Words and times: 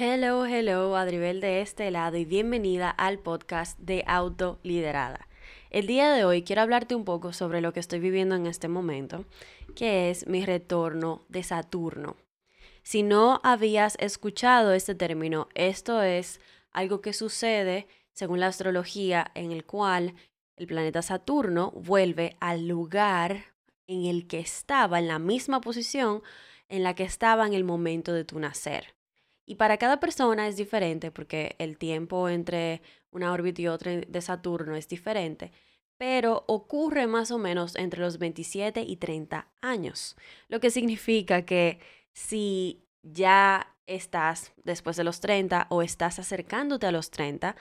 Hello, 0.00 0.46
hello, 0.46 0.94
Adribel 0.94 1.40
de 1.40 1.60
este 1.60 1.90
lado 1.90 2.16
y 2.18 2.24
bienvenida 2.24 2.88
al 2.88 3.18
podcast 3.18 3.76
de 3.80 4.04
Autoliderada. 4.06 5.26
El 5.70 5.88
día 5.88 6.12
de 6.12 6.24
hoy 6.24 6.44
quiero 6.44 6.62
hablarte 6.62 6.94
un 6.94 7.04
poco 7.04 7.32
sobre 7.32 7.60
lo 7.60 7.72
que 7.72 7.80
estoy 7.80 7.98
viviendo 7.98 8.36
en 8.36 8.46
este 8.46 8.68
momento, 8.68 9.24
que 9.74 10.08
es 10.08 10.28
mi 10.28 10.44
retorno 10.44 11.24
de 11.28 11.42
Saturno. 11.42 12.16
Si 12.84 13.02
no 13.02 13.40
habías 13.42 13.96
escuchado 13.98 14.72
este 14.72 14.94
término, 14.94 15.48
esto 15.54 16.00
es 16.00 16.40
algo 16.70 17.00
que 17.00 17.12
sucede 17.12 17.88
según 18.12 18.38
la 18.38 18.46
astrología 18.46 19.32
en 19.34 19.50
el 19.50 19.64
cual 19.64 20.14
el 20.54 20.68
planeta 20.68 21.02
Saturno 21.02 21.72
vuelve 21.72 22.36
al 22.38 22.68
lugar 22.68 23.46
en 23.88 24.04
el 24.04 24.28
que 24.28 24.38
estaba, 24.38 25.00
en 25.00 25.08
la 25.08 25.18
misma 25.18 25.60
posición 25.60 26.22
en 26.68 26.84
la 26.84 26.94
que 26.94 27.02
estaba 27.02 27.48
en 27.48 27.52
el 27.52 27.64
momento 27.64 28.12
de 28.12 28.24
tu 28.24 28.38
nacer. 28.38 28.97
Y 29.48 29.54
para 29.54 29.78
cada 29.78 29.98
persona 29.98 30.46
es 30.46 30.58
diferente 30.58 31.10
porque 31.10 31.56
el 31.58 31.78
tiempo 31.78 32.28
entre 32.28 32.82
una 33.10 33.32
órbita 33.32 33.62
y 33.62 33.68
otra 33.68 33.92
de 33.92 34.20
Saturno 34.20 34.76
es 34.76 34.88
diferente, 34.88 35.52
pero 35.96 36.44
ocurre 36.48 37.06
más 37.06 37.30
o 37.30 37.38
menos 37.38 37.74
entre 37.76 38.02
los 38.02 38.18
27 38.18 38.82
y 38.82 38.96
30 38.96 39.48
años, 39.62 40.16
lo 40.48 40.60
que 40.60 40.68
significa 40.68 41.46
que 41.46 41.80
si 42.12 42.84
ya 43.02 43.74
estás 43.86 44.52
después 44.64 44.98
de 44.98 45.04
los 45.04 45.20
30 45.20 45.66
o 45.70 45.80
estás 45.80 46.18
acercándote 46.18 46.86
a 46.86 46.92
los 46.92 47.10
30, 47.10 47.56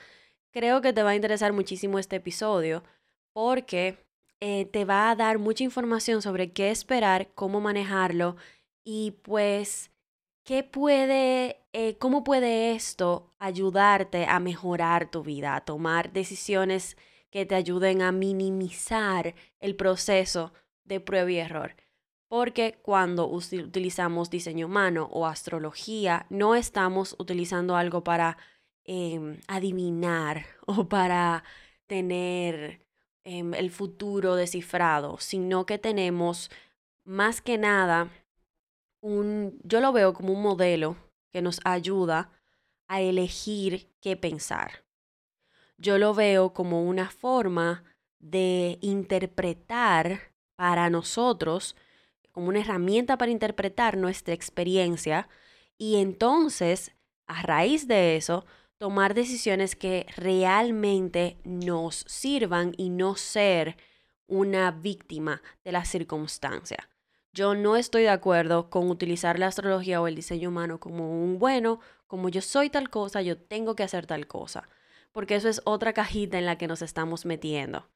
creo 0.52 0.82
que 0.82 0.92
te 0.92 1.04
va 1.04 1.12
a 1.12 1.16
interesar 1.16 1.54
muchísimo 1.54 2.00
este 2.00 2.18
episodio 2.18 2.84
porque 3.32 4.06
eh, 4.42 4.66
te 4.66 4.84
va 4.84 5.10
a 5.10 5.16
dar 5.16 5.40
mucha 5.40 5.64
información 5.64 6.22
sobre 6.22 6.52
qué 6.52 6.70
esperar, 6.70 7.30
cómo 7.34 7.62
manejarlo 7.62 8.36
y 8.84 9.12
pues 9.22 9.90
qué 10.48 10.64
puede, 10.64 11.60
eh, 11.80 11.96
cómo 12.00 12.24
puede 12.24 12.72
esto 12.72 13.36
ayudarte 13.38 14.26
a 14.26 14.40
mejorar 14.40 15.12
tu 15.12 15.22
vida, 15.22 15.56
a 15.56 15.64
tomar 15.64 16.12
decisiones 16.12 16.98
que 17.30 17.46
te 17.46 17.54
ayuden 17.54 18.02
a 18.02 18.12
minimizar 18.12 19.36
el 19.60 19.76
proceso 19.76 20.54
de 20.86 21.00
prueba 21.00 21.32
y 21.32 21.38
error. 21.38 21.76
Porque 22.28 22.80
cuando 22.82 23.28
utilizamos 23.28 24.32
diseño 24.32 24.66
humano 24.66 25.08
o 25.12 25.28
astrología, 25.28 26.26
no 26.32 26.56
estamos 26.56 27.16
utilizando 27.20 27.76
algo 27.76 28.04
para 28.04 28.40
em, 28.84 29.40
adivinar 29.48 30.48
o 30.66 30.90
para 30.90 31.44
tener 31.86 32.82
em, 33.24 33.54
el 33.54 33.70
futuro 33.70 34.36
descifrado, 34.36 35.20
sino 35.20 35.68
que 35.68 35.78
tenemos 35.78 36.50
más 37.06 37.40
que 37.40 37.60
nada 37.60 38.10
un, 39.00 39.60
yo 39.64 39.80
lo 39.80 39.94
veo 39.94 40.14
como 40.14 40.34
un 40.34 40.42
modelo 40.42 41.07
que 41.32 41.42
nos 41.42 41.60
ayuda 41.64 42.32
a 42.88 43.02
elegir 43.02 43.92
qué 44.02 44.16
pensar. 44.16 44.86
Yo 45.78 45.98
lo 45.98 46.14
veo 46.14 46.54
como 46.54 46.84
una 46.84 47.10
forma 47.10 47.84
de 48.20 48.80
interpretar 48.82 50.34
para 50.56 50.90
nosotros 50.90 51.76
como 52.32 52.50
una 52.50 52.60
herramienta 52.60 53.18
para 53.18 53.32
interpretar 53.32 53.98
nuestra 53.98 54.34
experiencia 54.34 55.28
y 55.78 55.98
entonces, 55.98 56.92
a 57.28 57.42
raíz 57.42 57.88
de 57.88 58.16
eso, 58.16 58.46
tomar 58.78 59.14
decisiones 59.14 59.76
que 59.76 60.06
realmente 60.16 61.38
nos 61.44 62.06
sirvan 62.08 62.74
y 62.78 62.90
no 62.90 63.16
ser 63.16 63.76
una 64.28 64.72
víctima 64.72 65.42
de 65.64 65.72
la 65.72 65.86
circunstancia. 65.86 66.90
Yo 67.38 67.54
no 67.54 67.76
estoy 67.76 68.02
de 68.02 68.10
acuerdo 68.10 68.72
con 68.72 68.90
utilizar 68.90 69.38
la 69.38 69.46
astrología 69.46 70.02
o 70.02 70.08
el 70.08 70.16
diseño 70.16 70.50
humano 70.50 70.80
como 70.80 71.24
un 71.24 71.38
bueno, 71.38 71.80
como 72.08 72.30
yo 72.30 72.42
soy 72.42 72.72
tal 72.72 72.90
cosa, 72.90 73.22
yo 73.22 73.38
tengo 73.38 73.76
que 73.76 73.84
hacer 73.84 74.08
tal 74.08 74.26
cosa, 74.26 74.68
porque 75.12 75.36
eso 75.36 75.48
es 75.48 75.62
otra 75.64 75.94
cajita 75.94 76.40
en 76.40 76.48
la 76.48 76.58
que 76.58 76.66
nos 76.66 76.82
estamos 76.82 77.28
metiendo. 77.28 77.88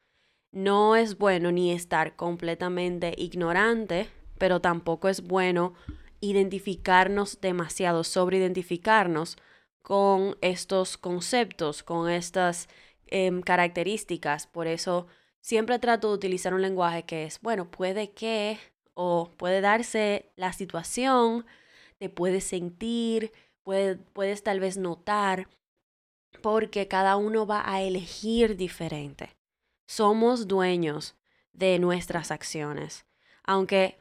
No 0.52 0.96
es 0.96 1.18
bueno 1.18 1.52
ni 1.52 1.72
estar 1.72 2.16
completamente 2.16 3.16
ignorante 3.18 4.10
pero 4.42 4.60
tampoco 4.60 5.08
es 5.08 5.22
bueno 5.22 5.76
identificarnos 6.20 7.42
demasiado, 7.42 8.04
sobreidentificarnos 8.04 9.38
con 9.84 10.36
estos 10.42 10.98
conceptos, 10.98 11.84
con 11.84 12.10
estas 12.10 12.68
em, 13.06 13.44
características. 13.44 14.48
Por 14.48 14.66
eso 14.66 15.06
siempre 15.42 15.78
trato 15.78 16.08
de 16.08 16.16
utilizar 16.16 16.56
un 16.56 16.64
lenguaje 16.64 17.04
que 17.04 17.26
es, 17.26 17.40
bueno, 17.42 17.70
puede 17.70 18.14
que 18.14 18.58
o 19.04 19.32
puede 19.36 19.62
darse 19.62 20.32
la 20.36 20.54
situación, 20.54 21.44
te 21.98 22.08
puedes 22.08 22.44
sentir, 22.44 23.32
puedes 23.64 24.44
tal 24.44 24.60
vez 24.60 24.78
notar, 24.78 25.48
porque 26.44 26.88
cada 26.88 27.16
uno 27.16 27.48
va 27.48 27.64
a 27.66 27.82
elegir 27.82 28.58
diferente. 28.58 29.36
Somos 29.88 30.48
dueños 30.48 31.16
de 31.52 31.80
nuestras 31.80 32.30
acciones. 32.30 33.08
Aunque 33.44 33.98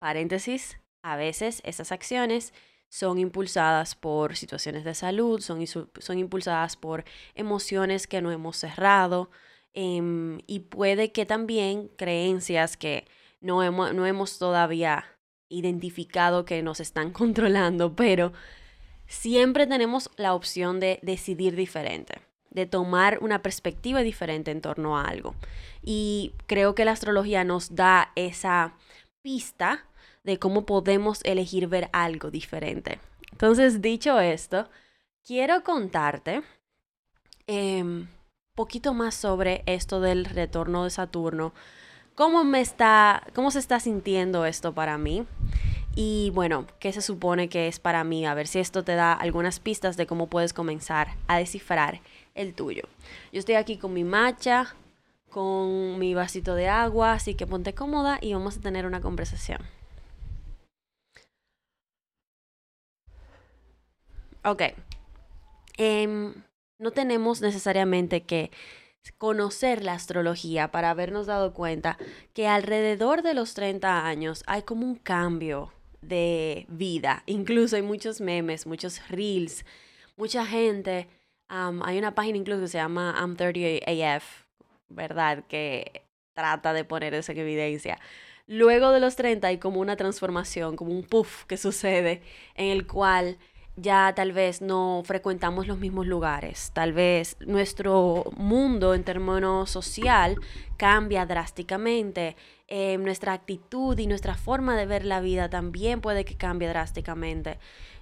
Paréntesis, 0.00 0.76
a 1.02 1.14
veces 1.14 1.62
esas 1.64 1.92
acciones 1.92 2.52
son 2.88 3.20
impulsadas 3.20 3.94
por 3.94 4.34
situaciones 4.34 4.82
de 4.82 4.94
salud, 4.94 5.40
son, 5.40 5.64
son 5.66 6.18
impulsadas 6.18 6.76
por 6.76 7.04
emociones 7.36 8.08
que 8.08 8.20
no 8.20 8.32
hemos 8.32 8.56
cerrado 8.56 9.30
em, 9.72 10.40
y 10.48 10.60
puede 10.60 11.12
que 11.12 11.26
también 11.26 11.88
creencias 11.96 12.76
que 12.76 13.06
no 13.40 13.62
hemos, 13.62 13.94
no 13.94 14.06
hemos 14.06 14.38
todavía 14.38 15.04
identificado 15.48 16.44
que 16.44 16.62
nos 16.62 16.80
están 16.80 17.10
controlando, 17.12 17.94
pero 17.94 18.32
siempre 19.06 19.66
tenemos 19.66 20.10
la 20.16 20.34
opción 20.34 20.80
de 20.80 20.98
decidir 21.02 21.54
diferente, 21.56 22.20
de 22.50 22.66
tomar 22.66 23.18
una 23.20 23.42
perspectiva 23.42 24.00
diferente 24.02 24.50
en 24.50 24.60
torno 24.60 24.98
a 24.98 25.04
algo. 25.04 25.34
Y 25.82 26.32
creo 26.46 26.74
que 26.74 26.84
la 26.84 26.92
astrología 26.92 27.44
nos 27.44 27.74
da 27.74 28.12
esa 28.16 28.74
pista 29.22 29.86
de 30.24 30.38
cómo 30.38 30.66
podemos 30.66 31.20
elegir 31.24 31.68
ver 31.68 31.88
algo 31.92 32.30
diferente. 32.30 32.98
Entonces, 33.30 33.80
dicho 33.80 34.18
esto, 34.18 34.68
quiero 35.24 35.62
contarte 35.62 36.38
un 36.38 36.44
em, 37.46 38.08
poquito 38.54 38.92
más 38.94 39.14
sobre 39.14 39.62
esto 39.66 40.00
del 40.00 40.24
retorno 40.24 40.84
de 40.84 40.90
Saturno, 40.90 41.52
cómo 42.16 42.42
me 42.42 42.60
está, 42.60 43.22
cómo 43.34 43.52
se 43.52 43.60
está 43.60 43.78
sintiendo 43.78 44.44
esto 44.46 44.74
para 44.74 44.98
mí. 44.98 45.24
Y 45.94 46.30
bueno, 46.34 46.66
¿qué 46.80 46.92
se 46.92 47.00
supone 47.00 47.48
que 47.48 47.68
es 47.68 47.78
para 47.78 48.04
mí? 48.04 48.26
A 48.26 48.34
ver 48.34 48.48
si 48.48 48.58
esto 48.58 48.82
te 48.82 48.96
da 48.96 49.12
algunas 49.12 49.60
pistas 49.60 49.96
de 49.96 50.06
cómo 50.06 50.26
puedes 50.26 50.52
comenzar 50.52 51.14
a 51.28 51.38
descifrar 51.38 52.00
el 52.34 52.54
tuyo. 52.54 52.82
Yo 53.32 53.38
estoy 53.38 53.54
aquí 53.54 53.78
con 53.78 53.94
mi 53.94 54.04
matcha, 54.04 54.74
con 55.30 55.98
mi 55.98 56.14
vasito 56.14 56.54
de 56.54 56.68
agua, 56.68 57.12
así 57.12 57.34
que 57.34 57.46
ponte 57.46 57.74
cómoda 57.74 58.18
y 58.20 58.32
vamos 58.34 58.58
a 58.58 58.60
tener 58.60 58.86
una 58.86 59.00
conversación. 59.00 59.60
Ok. 64.44 64.62
Em, 65.78 66.34
no 66.78 66.90
tenemos 66.90 67.40
necesariamente 67.40 68.22
que 68.22 68.50
conocer 69.12 69.84
la 69.84 69.94
astrología 69.94 70.70
para 70.70 70.90
habernos 70.90 71.26
dado 71.26 71.54
cuenta 71.54 71.98
que 72.34 72.48
alrededor 72.48 73.22
de 73.22 73.34
los 73.34 73.54
30 73.54 74.06
años 74.06 74.42
hay 74.46 74.62
como 74.62 74.86
un 74.86 74.96
cambio 74.96 75.72
de 76.00 76.66
vida. 76.68 77.22
Incluso 77.26 77.76
hay 77.76 77.82
muchos 77.82 78.20
memes, 78.20 78.66
muchos 78.66 79.06
reels, 79.08 79.64
mucha 80.16 80.46
gente. 80.46 81.08
hay 81.48 81.98
una 81.98 82.14
página 82.14 82.38
incluso 82.38 82.62
que 82.62 82.68
se 82.68 82.78
llama 82.78 83.14
I'm 83.18 83.36
30 83.36 83.84
AF, 84.16 84.24
¿verdad? 84.88 85.44
Que 85.48 86.02
trata 86.34 86.72
de 86.72 86.84
poner 86.84 87.14
eso 87.14 87.32
en 87.32 87.38
evidencia. 87.38 87.98
Luego 88.46 88.92
de 88.92 89.00
los 89.00 89.16
30 89.16 89.48
hay 89.48 89.58
como 89.58 89.80
una 89.80 89.96
transformación, 89.96 90.76
como 90.76 90.92
un 90.92 91.02
puff 91.02 91.44
que 91.46 91.56
sucede 91.56 92.22
en 92.54 92.66
el 92.66 92.86
cual 92.86 93.38
ya 93.76 94.12
tal 94.14 94.32
vez 94.32 94.62
no 94.62 95.02
frecuentamos 95.04 95.66
los 95.66 95.78
mismos 95.78 96.06
lugares, 96.06 96.70
tal 96.72 96.92
vez 96.92 97.36
nuestro 97.40 98.24
mundo 98.36 98.94
en 98.94 99.04
términos 99.04 99.70
social 99.70 100.36
cambia 100.76 101.26
drásticamente, 101.26 102.36
eh, 102.68 102.98
nuestra 102.98 103.32
actitud 103.32 103.98
y 103.98 104.06
nuestra 104.06 104.34
forma 104.34 104.76
de 104.76 104.86
ver 104.86 105.04
la 105.04 105.20
vida 105.20 105.48
también 105.48 106.00
puede 106.00 106.24
que 106.24 106.36
cambie 106.36 106.68
drásticamente. 106.68 107.58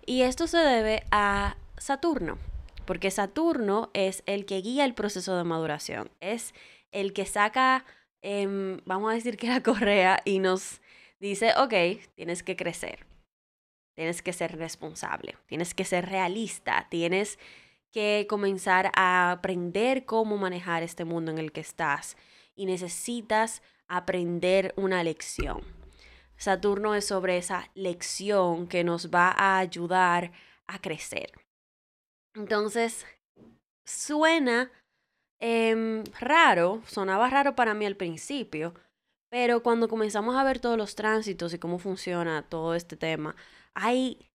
Y 0.06 0.22
esto 0.22 0.46
se 0.46 0.58
debe 0.58 1.04
a 1.10 1.56
Saturno 1.76 2.38
porque 2.84 3.10
Saturno 3.10 3.90
es 3.94 4.22
el 4.26 4.46
que 4.46 4.60
guía 4.60 4.84
el 4.84 4.94
proceso 4.94 5.36
de 5.36 5.44
maduración, 5.44 6.10
es 6.20 6.54
el 6.92 7.12
que 7.12 7.26
saca, 7.26 7.84
em, 8.22 8.80
vamos 8.84 9.10
a 9.10 9.14
decir 9.14 9.36
que 9.36 9.48
la 9.48 9.62
correa 9.62 10.20
y 10.24 10.38
nos 10.38 10.80
dice, 11.20 11.52
ok, 11.56 11.74
tienes 12.14 12.42
que 12.42 12.56
crecer, 12.56 13.06
tienes 13.94 14.22
que 14.22 14.32
ser 14.32 14.56
responsable, 14.56 15.36
tienes 15.46 15.74
que 15.74 15.84
ser 15.84 16.06
realista, 16.06 16.86
tienes 16.90 17.38
que 17.92 18.26
comenzar 18.28 18.90
a 18.96 19.30
aprender 19.30 20.04
cómo 20.04 20.36
manejar 20.36 20.82
este 20.82 21.04
mundo 21.04 21.30
en 21.30 21.38
el 21.38 21.52
que 21.52 21.60
estás 21.60 22.16
y 22.56 22.66
necesitas 22.66 23.62
aprender 23.88 24.74
una 24.76 25.02
lección. 25.04 25.62
Saturno 26.36 26.94
es 26.94 27.06
sobre 27.06 27.38
esa 27.38 27.70
lección 27.74 28.66
que 28.66 28.82
nos 28.82 29.10
va 29.10 29.30
a 29.30 29.58
ayudar 29.58 30.32
a 30.66 30.80
crecer 30.80 31.30
Entonces, 32.34 33.06
suena 33.84 34.72
em, 35.38 36.02
raro, 36.18 36.82
sonaba 36.86 37.28
raro 37.30 37.54
para 37.54 37.74
mí 37.74 37.86
al 37.86 37.96
principio, 37.96 38.74
pero 39.30 39.62
cuando 39.62 39.88
comenzamos 39.88 40.34
a 40.36 40.44
ver 40.44 40.58
todos 40.58 40.78
los 40.78 40.96
tránsitos 40.96 41.54
y 41.54 41.58
cómo 41.58 41.78
funciona 41.78 42.42
todo 42.48 42.74
este 42.74 42.96
tema, 42.96 43.36
hay, 43.74 44.30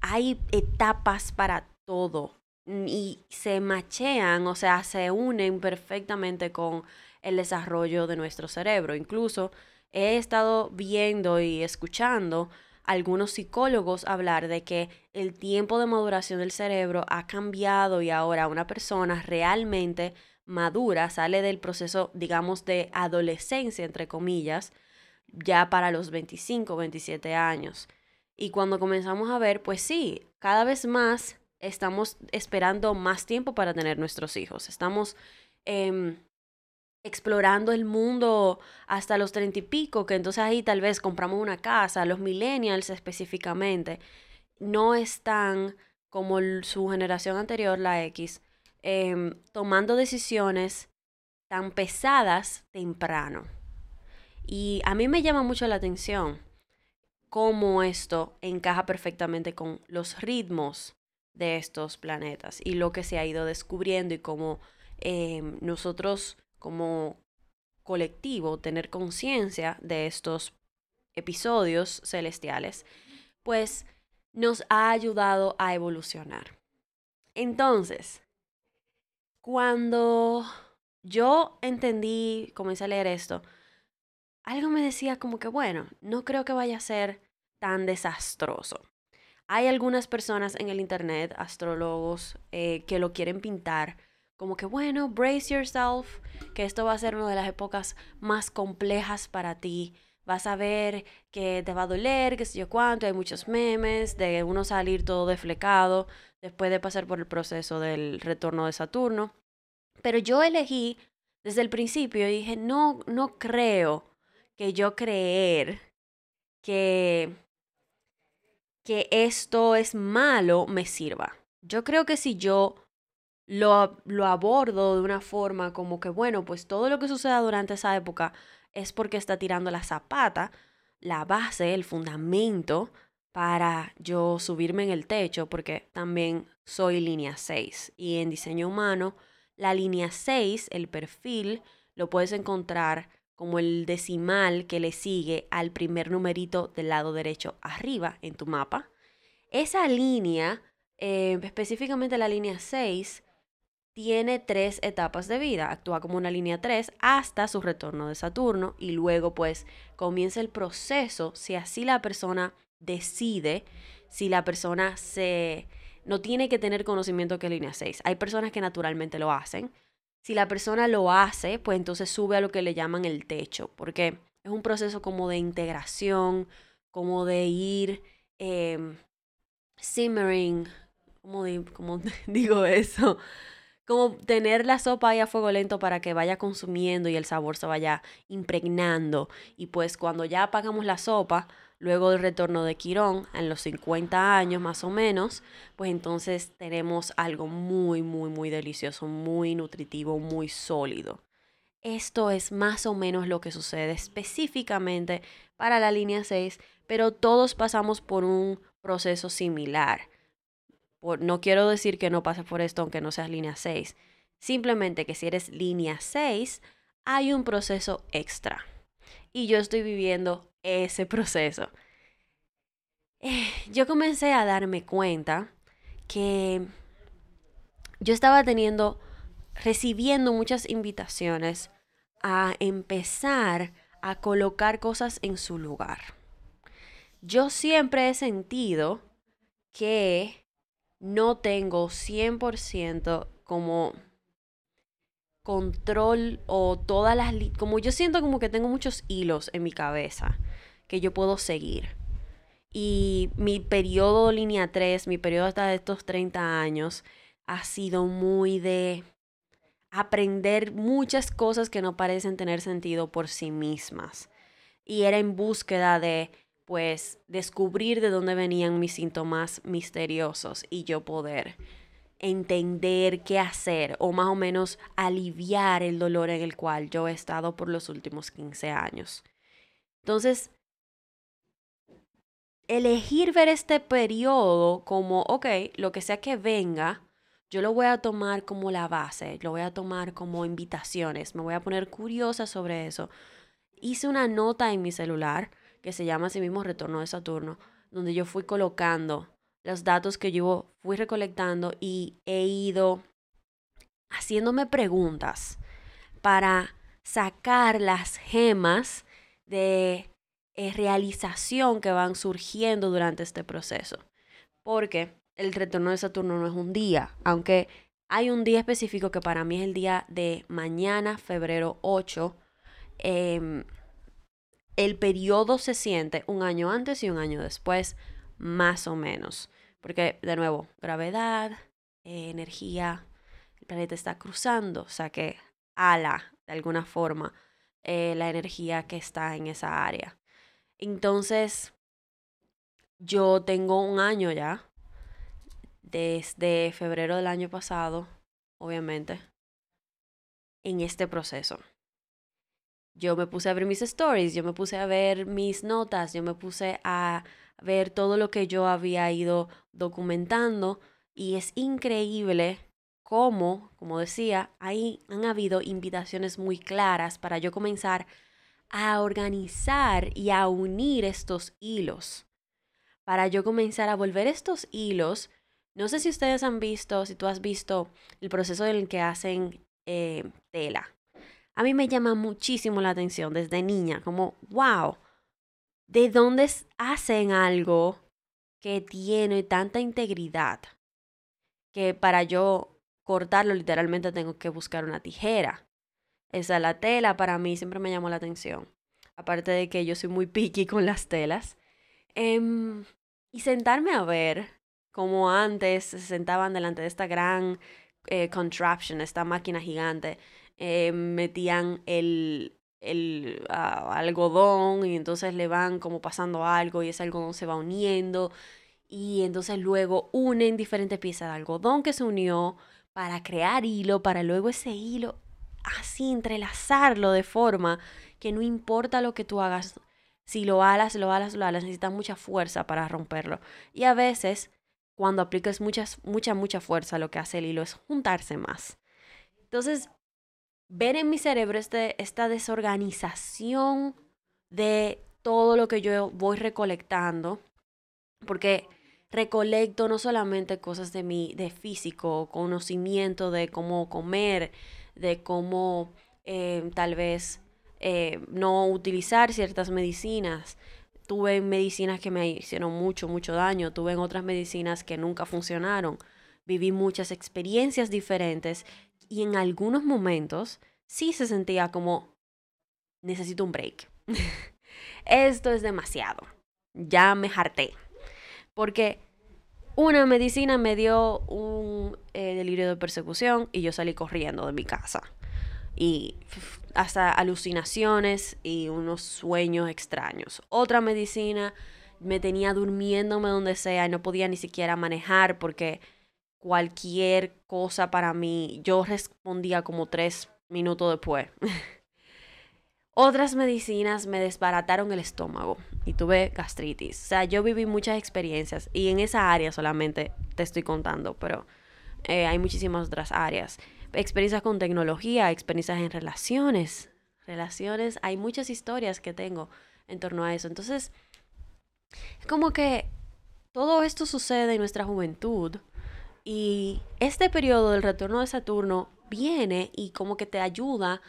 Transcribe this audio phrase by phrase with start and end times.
[0.00, 6.82] hay etapas para todo y se machean, o sea, se unen perfectamente con
[7.22, 8.94] el desarrollo de nuestro cerebro.
[8.94, 9.50] Incluso
[9.92, 12.48] he estado viendo y escuchando
[12.84, 18.48] algunos psicólogos hablar de que el tiempo de maduración del cerebro ha cambiado y ahora
[18.48, 20.14] una persona realmente
[20.44, 24.72] madura sale del proceso, digamos, de adolescencia, entre comillas,
[25.28, 27.88] ya para los 25, 27 años.
[28.36, 33.74] Y cuando comenzamos a ver, pues sí, cada vez más estamos esperando más tiempo para
[33.74, 34.68] tener nuestros hijos.
[34.68, 35.16] Estamos
[35.64, 36.18] em,
[37.04, 41.58] explorando el mundo hasta los treinta y pico, que entonces ahí tal vez compramos una
[41.58, 44.00] casa, los millennials específicamente,
[44.58, 45.76] no están
[46.10, 48.40] como su generación anterior, la X,
[48.82, 50.88] em, tomando decisiones
[51.48, 53.44] tan pesadas temprano.
[54.46, 56.40] Y a mí me llama mucho la atención
[57.34, 60.94] cómo esto encaja perfectamente con los ritmos
[61.32, 64.60] de estos planetas y lo que se ha ido descubriendo y cómo
[64.98, 67.16] em, nosotros como
[67.82, 70.54] colectivo tener conciencia de estos
[71.16, 72.86] episodios celestiales,
[73.42, 73.84] pues
[74.32, 76.56] nos ha ayudado a evolucionar.
[77.34, 78.22] Entonces,
[79.40, 80.46] cuando
[81.02, 83.42] yo entendí, comencé a leer esto,
[84.44, 87.23] algo me decía como que, bueno, no creo que vaya a ser
[87.64, 88.78] tan desastroso.
[89.46, 93.96] Hay algunas personas en el Internet, astrólogos, eh, que lo quieren pintar
[94.36, 96.18] como que, bueno, brace yourself,
[96.54, 99.94] que esto va a ser una de las épocas más complejas para ti.
[100.26, 104.18] Vas a ver que te va a doler, que sé yo cuánto, hay muchos memes
[104.18, 106.06] de uno salir todo deflecado
[106.42, 109.32] después de pasar por el proceso del retorno de Saturno.
[110.02, 110.98] Pero yo elegí
[111.42, 114.04] desde el principio y dije, no, no creo
[114.54, 115.80] que yo creer
[116.60, 117.34] que,
[118.84, 121.36] que esto es malo me sirva.
[121.62, 122.76] Yo creo que si yo
[123.46, 127.74] lo, lo abordo de una forma como que, bueno, pues todo lo que suceda durante
[127.74, 128.32] esa época
[128.72, 130.52] es porque está tirando la zapata,
[131.00, 132.90] la base, el fundamento
[133.32, 139.16] para yo subirme en el techo, porque también soy línea 6 y en diseño humano,
[139.56, 141.62] la línea 6, el perfil,
[141.94, 147.56] lo puedes encontrar como el decimal que le sigue al primer numerito del lado derecho
[147.60, 148.90] arriba en tu mapa.
[149.50, 150.62] Esa línea,
[150.98, 153.24] eh, específicamente la línea 6,
[153.94, 155.70] tiene tres etapas de vida.
[155.70, 159.66] Actúa como una línea 3 hasta su retorno de Saturno y luego pues
[159.96, 163.64] comienza el proceso si así la persona decide,
[164.08, 165.68] si la persona se
[166.04, 168.02] no tiene que tener conocimiento que es línea 6.
[168.04, 169.72] Hay personas que naturalmente lo hacen.
[170.24, 173.70] Si la persona lo hace, pues entonces sube a lo que le llaman el techo,
[173.76, 176.48] porque es un proceso como de integración,
[176.90, 178.02] como de ir
[178.38, 178.78] eh,
[179.76, 180.66] simmering,
[181.20, 181.44] como
[182.26, 183.18] digo eso?
[183.86, 187.58] como tener la sopa ahí a fuego lento para que vaya consumiendo y el sabor
[187.58, 189.28] se vaya impregnando.
[189.58, 191.48] Y pues cuando ya apagamos la sopa,
[191.84, 195.42] luego del retorno de Quirón, en los 50 años más o menos,
[195.76, 201.20] pues entonces tenemos algo muy, muy, muy delicioso, muy nutritivo, muy sólido.
[201.82, 205.22] Esto es más o menos lo que sucede específicamente
[205.56, 210.08] para la línea 6, pero todos pasamos por un proceso similar
[211.20, 213.96] no quiero decir que no pases por esto aunque no seas línea 6.
[214.38, 216.62] Simplemente que si eres línea 6,
[217.04, 218.64] hay un proceso extra.
[219.32, 221.70] Y yo estoy viviendo ese proceso.
[223.20, 225.52] Eh, yo comencé a darme cuenta
[226.08, 226.66] que
[228.00, 228.98] yo estaba teniendo,
[229.54, 231.70] recibiendo muchas invitaciones
[232.22, 235.98] a empezar a colocar cosas en su lugar.
[237.22, 239.00] Yo siempre he sentido
[239.72, 240.44] que
[240.98, 243.94] no tengo 100% como
[245.42, 247.34] control o todas las...
[247.58, 250.38] Como yo siento como que tengo muchos hilos en mi cabeza
[250.86, 251.96] que yo puedo seguir.
[252.72, 257.04] Y mi periodo línea 3, mi periodo hasta estos 30 años,
[257.46, 259.04] ha sido muy de
[259.90, 264.28] aprender muchas cosas que no parecen tener sentido por sí mismas.
[264.84, 266.30] Y era en búsqueda de
[266.64, 271.56] pues descubrir de dónde venían mis síntomas misteriosos y yo poder
[272.18, 277.12] entender qué hacer o más o menos aliviar el dolor en el cual yo he
[277.12, 279.22] estado por los últimos 15 años.
[280.00, 280.50] Entonces,
[282.68, 287.02] elegir ver este periodo como, ok, lo que sea que venga,
[287.50, 291.42] yo lo voy a tomar como la base, lo voy a tomar como invitaciones, me
[291.42, 293.10] voy a poner curiosa sobre eso.
[293.80, 295.50] Hice una nota en mi celular
[295.82, 297.58] que se llama así mismo Retorno de Saturno,
[297.90, 299.28] donde yo fui colocando
[299.62, 303.02] los datos que yo fui recolectando y he ido
[304.10, 305.58] haciéndome preguntas
[306.20, 309.04] para sacar las gemas
[309.46, 310.10] de
[310.54, 313.98] eh, realización que van surgiendo durante este proceso.
[314.62, 317.68] Porque el retorno de Saturno no es un día, aunque
[318.08, 322.36] hay un día específico que para mí es el día de mañana, febrero 8.
[322.98, 323.64] Em,
[324.76, 327.96] el periodo se siente un año antes y un año después,
[328.38, 329.50] más o menos.
[329.80, 331.52] Porque, de nuevo, gravedad,
[332.04, 333.06] eh, energía,
[333.60, 335.36] el planeta está cruzando, o sea que
[335.74, 337.32] ala de alguna forma
[337.82, 340.16] eh, la energía que está en esa área.
[340.84, 341.72] Entonces,
[342.98, 344.68] yo tengo un año ya,
[345.80, 348.06] desde febrero del año pasado,
[348.58, 349.18] obviamente,
[350.62, 351.58] en este proceso.
[352.94, 356.22] Yo me puse a ver mis stories, yo me puse a ver mis notas, yo
[356.22, 357.24] me puse a
[357.62, 360.80] ver todo lo que yo había ido documentando
[361.14, 362.58] y es increíble
[363.02, 368.06] cómo, como decía, ahí han habido invitaciones muy claras para yo comenzar a
[369.00, 372.26] organizar y a unir estos hilos.
[373.04, 375.30] Para yo comenzar a volver estos hilos.
[375.76, 377.88] No sé si ustedes han visto, si tú has visto
[378.20, 380.88] el proceso en el que hacen eh, tela.
[381.54, 384.96] A mí me llama muchísimo la atención desde niña, como, wow,
[385.86, 388.00] ¿de dónde hacen algo
[388.60, 390.60] que tiene tanta integridad?
[391.72, 395.64] Que para yo cortarlo literalmente tengo que buscar una tijera.
[396.34, 398.68] Esa la tela para mí siempre me llamó la atención.
[399.16, 401.56] Aparte de que yo soy muy picky con las telas.
[402.16, 402.84] Em,
[403.32, 404.48] y sentarme a ver
[404.90, 407.60] como antes se sentaban delante de esta gran
[408.08, 410.18] eh, contraption, esta máquina gigante,
[410.58, 417.04] eh, metían el, el ah, algodón y entonces le van como pasando algo y ese
[417.04, 418.32] algodón se va uniendo
[418.88, 422.56] y entonces luego unen diferentes piezas de algodón que se unió
[422.92, 425.23] para crear hilo, para luego ese hilo
[425.64, 427.78] así entrelazarlo de forma
[428.18, 429.80] que no importa lo que tú hagas,
[430.24, 433.40] si lo alas, lo alas, lo alas, necesitas mucha fuerza para romperlo.
[433.72, 434.50] Y a veces,
[434.94, 438.78] cuando aplicas muchas, mucha, mucha fuerza, lo que hace el hilo es juntarse más.
[439.36, 439.90] Entonces,
[440.68, 443.94] ver en mi cerebro este, esta desorganización
[444.50, 447.40] de todo lo que yo voy recolectando,
[448.26, 448.68] porque
[449.10, 454.50] recolecto no solamente cosas de mi, de físico, conocimiento de cómo comer,
[454.94, 455.92] de cómo
[456.24, 457.40] eh, tal vez
[457.80, 460.56] eh, no utilizar ciertas medicinas.
[461.06, 463.72] Tuve medicinas que me hicieron mucho, mucho daño.
[463.72, 465.98] Tuve otras medicinas que nunca funcionaron.
[466.46, 468.64] Viví muchas experiencias diferentes
[469.08, 472.14] y en algunos momentos sí se sentía como
[473.02, 473.88] necesito un break.
[475.04, 476.26] Esto es demasiado.
[476.72, 477.72] Ya me harté.
[478.54, 478.98] Porque
[479.76, 484.64] una medicina me dio un eh, delirio de persecución y yo salí corriendo de mi
[484.64, 485.02] casa.
[485.76, 486.16] Y
[486.74, 490.42] hasta alucinaciones y unos sueños extraños.
[490.48, 491.54] Otra medicina
[492.00, 495.80] me tenía durmiéndome donde sea y no podía ni siquiera manejar porque
[496.38, 501.28] cualquier cosa para mí, yo respondía como tres minutos después.
[502.96, 507.02] Otras medicinas me desbarataron el estómago y tuve gastritis.
[507.02, 511.44] O sea, yo viví muchas experiencias y en esa área solamente te estoy contando, pero
[512.04, 513.58] eh, hay muchísimas otras áreas.
[513.92, 516.88] Experiencias con tecnología, experiencias en relaciones.
[517.26, 519.48] Relaciones, hay muchas historias que tengo
[519.88, 520.46] en torno a eso.
[520.46, 520.92] Entonces,
[522.20, 522.88] es como que
[523.50, 525.56] todo esto sucede en nuestra juventud
[526.22, 531.02] y este periodo del retorno de Saturno viene y como que te ayuda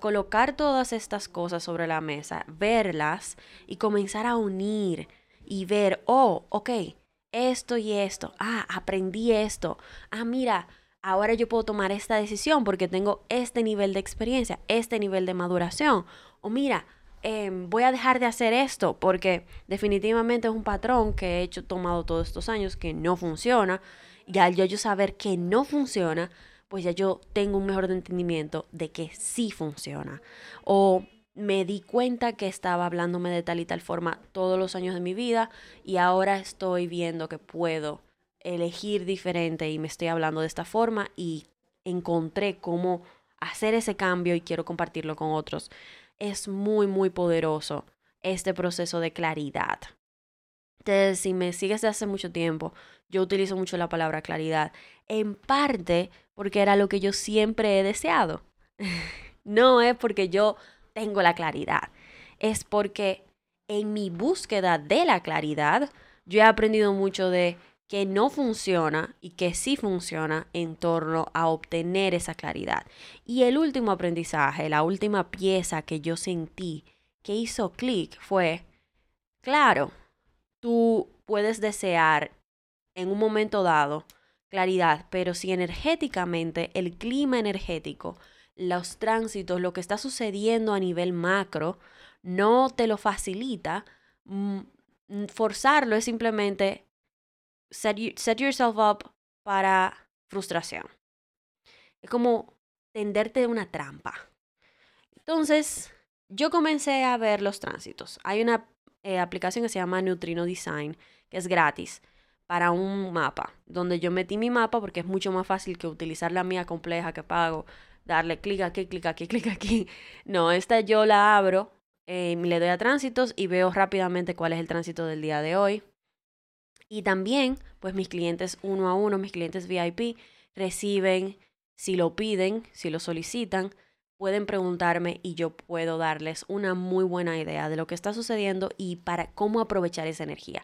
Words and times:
colocar 0.00 0.56
todas 0.56 0.92
estas 0.92 1.28
cosas 1.28 1.62
sobre 1.62 1.86
la 1.86 2.00
mesa, 2.00 2.44
verlas 2.48 3.36
y 3.66 3.76
comenzar 3.76 4.26
a 4.26 4.36
unir 4.36 5.08
y 5.44 5.64
ver, 5.64 6.02
oh, 6.06 6.46
ok, 6.48 6.70
esto 7.32 7.76
y 7.76 7.92
esto, 7.92 8.34
ah, 8.38 8.66
aprendí 8.68 9.32
esto, 9.32 9.78
ah, 10.10 10.24
mira, 10.24 10.68
ahora 11.02 11.34
yo 11.34 11.48
puedo 11.48 11.64
tomar 11.64 11.92
esta 11.92 12.16
decisión 12.16 12.64
porque 12.64 12.88
tengo 12.88 13.24
este 13.28 13.62
nivel 13.62 13.92
de 13.92 14.00
experiencia, 14.00 14.60
este 14.68 14.98
nivel 14.98 15.26
de 15.26 15.34
maduración, 15.34 16.06
o 16.40 16.50
mira, 16.50 16.86
em, 17.22 17.68
voy 17.70 17.84
a 17.84 17.92
dejar 17.92 18.18
de 18.20 18.26
hacer 18.26 18.52
esto 18.52 18.98
porque 18.98 19.46
definitivamente 19.66 20.48
es 20.48 20.54
un 20.54 20.64
patrón 20.64 21.14
que 21.14 21.38
he 21.38 21.42
hecho, 21.42 21.64
tomado 21.64 22.04
todos 22.04 22.28
estos 22.28 22.48
años 22.48 22.76
que 22.76 22.94
no 22.94 23.16
funciona, 23.16 23.80
y 24.26 24.38
al 24.38 24.54
yo 24.54 24.78
saber 24.78 25.16
que 25.16 25.36
no 25.36 25.64
funciona, 25.64 26.30
pues 26.72 26.84
ya 26.84 26.92
yo 26.92 27.20
tengo 27.34 27.58
un 27.58 27.66
mejor 27.66 27.84
entendimiento 27.90 28.64
de 28.72 28.90
que 28.90 29.10
sí 29.12 29.50
funciona. 29.50 30.22
O 30.64 31.04
me 31.34 31.66
di 31.66 31.82
cuenta 31.82 32.32
que 32.32 32.48
estaba 32.48 32.86
hablándome 32.86 33.28
de 33.28 33.42
tal 33.42 33.60
y 33.60 33.66
tal 33.66 33.82
forma 33.82 34.22
todos 34.32 34.58
los 34.58 34.74
años 34.74 34.94
de 34.94 35.02
mi 35.02 35.12
vida 35.12 35.50
y 35.84 35.98
ahora 35.98 36.38
estoy 36.38 36.86
viendo 36.86 37.28
que 37.28 37.36
puedo 37.36 38.00
elegir 38.40 39.04
diferente 39.04 39.70
y 39.70 39.78
me 39.78 39.86
estoy 39.86 40.08
hablando 40.08 40.40
de 40.40 40.46
esta 40.46 40.64
forma 40.64 41.10
y 41.14 41.44
encontré 41.84 42.56
cómo 42.56 43.02
hacer 43.38 43.74
ese 43.74 43.94
cambio 43.94 44.34
y 44.34 44.40
quiero 44.40 44.64
compartirlo 44.64 45.14
con 45.14 45.32
otros. 45.32 45.70
Es 46.18 46.48
muy, 46.48 46.86
muy 46.86 47.10
poderoso 47.10 47.84
este 48.22 48.54
proceso 48.54 48.98
de 48.98 49.12
claridad. 49.12 49.78
Entonces, 50.78 51.20
si 51.20 51.34
me 51.34 51.52
sigues 51.52 51.82
de 51.82 51.88
hace 51.88 52.06
mucho 52.06 52.32
tiempo, 52.32 52.72
yo 53.12 53.22
utilizo 53.22 53.56
mucho 53.56 53.76
la 53.76 53.88
palabra 53.88 54.22
claridad, 54.22 54.72
en 55.06 55.36
parte 55.36 56.10
porque 56.34 56.60
era 56.60 56.74
lo 56.74 56.88
que 56.88 56.98
yo 56.98 57.12
siempre 57.12 57.78
he 57.78 57.82
deseado. 57.84 58.42
no 59.44 59.80
es 59.80 59.94
porque 59.96 60.28
yo 60.28 60.56
tengo 60.92 61.22
la 61.22 61.34
claridad, 61.34 61.90
es 62.40 62.64
porque 62.64 63.22
en 63.68 63.92
mi 63.92 64.10
búsqueda 64.10 64.78
de 64.78 65.04
la 65.04 65.20
claridad, 65.20 65.90
yo 66.24 66.40
he 66.40 66.42
aprendido 66.42 66.92
mucho 66.92 67.30
de 67.30 67.56
que 67.88 68.06
no 68.06 68.30
funciona 68.30 69.14
y 69.20 69.30
que 69.30 69.52
sí 69.52 69.76
funciona 69.76 70.46
en 70.54 70.76
torno 70.76 71.26
a 71.34 71.48
obtener 71.48 72.14
esa 72.14 72.34
claridad. 72.34 72.86
Y 73.26 73.42
el 73.42 73.58
último 73.58 73.92
aprendizaje, 73.92 74.70
la 74.70 74.82
última 74.82 75.30
pieza 75.30 75.82
que 75.82 76.00
yo 76.00 76.16
sentí 76.16 76.84
que 77.22 77.34
hizo 77.34 77.72
clic 77.72 78.18
fue, 78.20 78.64
claro, 79.42 79.90
tú 80.60 81.08
puedes 81.26 81.60
desear 81.60 82.30
en 82.94 83.08
un 83.08 83.18
momento 83.18 83.62
dado 83.62 84.06
claridad, 84.48 85.06
pero 85.10 85.32
si 85.32 85.50
energéticamente 85.50 86.70
el 86.74 86.98
clima 86.98 87.38
energético, 87.38 88.18
los 88.54 88.98
tránsitos, 88.98 89.60
lo 89.60 89.72
que 89.72 89.80
está 89.80 89.96
sucediendo 89.96 90.74
a 90.74 90.78
nivel 90.78 91.14
macro, 91.14 91.78
no 92.22 92.68
te 92.68 92.86
lo 92.86 92.98
facilita, 92.98 93.86
mm, 94.24 94.60
forzarlo 95.32 95.96
es 95.96 96.04
simplemente 96.04 96.86
set, 97.70 98.18
set 98.18 98.38
yourself 98.38 98.76
up 98.76 99.10
para 99.42 99.96
frustración. 100.28 100.84
Es 102.02 102.10
como 102.10 102.54
tenderte 102.92 103.46
una 103.46 103.70
trampa. 103.70 104.14
Entonces, 105.16 105.90
yo 106.28 106.50
comencé 106.50 107.04
a 107.04 107.16
ver 107.16 107.40
los 107.40 107.58
tránsitos. 107.58 108.20
Hay 108.22 108.42
una 108.42 108.68
eh, 109.02 109.18
aplicación 109.18 109.62
que 109.62 109.68
se 109.70 109.78
llama 109.78 110.02
Neutrino 110.02 110.44
Design, 110.44 110.96
que 111.30 111.38
es 111.38 111.46
gratis 111.46 112.02
para 112.52 112.70
un 112.70 113.14
mapa, 113.14 113.54
donde 113.64 113.98
yo 113.98 114.10
metí 114.10 114.36
mi 114.36 114.50
mapa 114.50 114.78
porque 114.78 115.00
es 115.00 115.06
mucho 115.06 115.32
más 115.32 115.46
fácil 115.46 115.78
que 115.78 115.86
utilizar 115.86 116.32
la 116.32 116.44
mía 116.44 116.66
compleja 116.66 117.14
que 117.14 117.22
pago, 117.22 117.64
darle 118.04 118.42
clic 118.42 118.60
aquí, 118.60 118.84
clic 118.84 119.06
aquí, 119.06 119.26
clic 119.32 119.46
aquí. 119.46 119.88
No, 120.26 120.52
esta 120.52 120.80
yo 120.80 121.06
la 121.06 121.38
abro, 121.38 121.72
eh, 122.06 122.36
le 122.36 122.60
doy 122.60 122.68
a 122.68 122.76
tránsitos 122.76 123.32
y 123.36 123.46
veo 123.46 123.70
rápidamente 123.70 124.34
cuál 124.34 124.52
es 124.52 124.60
el 124.60 124.68
tránsito 124.68 125.06
del 125.06 125.22
día 125.22 125.40
de 125.40 125.56
hoy. 125.56 125.82
Y 126.90 127.00
también, 127.00 127.56
pues 127.80 127.94
mis 127.94 128.10
clientes 128.10 128.58
uno 128.60 128.86
a 128.90 128.92
uno, 128.92 129.16
mis 129.16 129.32
clientes 129.32 129.66
VIP, 129.66 130.18
reciben, 130.54 131.38
si 131.74 131.96
lo 131.96 132.14
piden, 132.16 132.64
si 132.72 132.90
lo 132.90 133.00
solicitan, 133.00 133.74
pueden 134.18 134.44
preguntarme 134.44 135.20
y 135.22 135.36
yo 135.36 135.56
puedo 135.56 135.96
darles 135.96 136.44
una 136.48 136.74
muy 136.74 137.04
buena 137.04 137.38
idea 137.38 137.70
de 137.70 137.76
lo 137.76 137.86
que 137.86 137.94
está 137.94 138.12
sucediendo 138.12 138.68
y 138.76 138.96
para 138.96 139.32
cómo 139.32 139.58
aprovechar 139.58 140.06
esa 140.06 140.24
energía. 140.24 140.62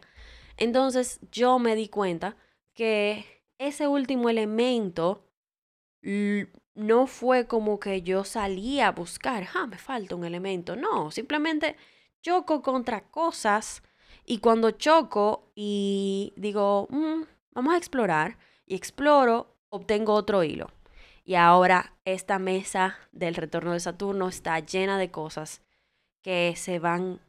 Entonces 0.59 1.19
yo 1.31 1.57
me 1.57 1.75
di 1.75 1.87
cuenta 1.87 2.35
que 2.73 3.25
ese 3.57 3.87
último 3.87 4.29
elemento 4.29 5.25
no 6.01 7.07
fue 7.07 7.47
como 7.47 7.79
que 7.79 8.01
yo 8.01 8.23
salía 8.23 8.89
a 8.89 8.91
buscar, 8.91 9.47
ah, 9.55 9.67
me 9.67 9.77
falta 9.77 10.15
un 10.15 10.25
elemento. 10.25 10.75
No, 10.75 11.11
simplemente 11.11 11.75
choco 12.21 12.61
contra 12.61 13.09
cosas 13.09 13.83
y 14.25 14.39
cuando 14.39 14.71
choco 14.71 15.51
y 15.55 16.33
digo, 16.35 16.87
mm, 16.89 17.23
vamos 17.53 17.73
a 17.73 17.77
explorar, 17.77 18.37
y 18.65 18.75
exploro, 18.75 19.55
obtengo 19.69 20.13
otro 20.13 20.43
hilo. 20.43 20.69
Y 21.23 21.35
ahora 21.35 21.93
esta 22.05 22.37
mesa 22.37 22.97
del 23.11 23.35
retorno 23.35 23.73
de 23.73 23.79
Saturno 23.79 24.27
está 24.27 24.59
llena 24.59 24.97
de 24.97 25.09
cosas 25.09 25.61
que 26.21 26.53
se 26.57 26.79
van 26.79 27.21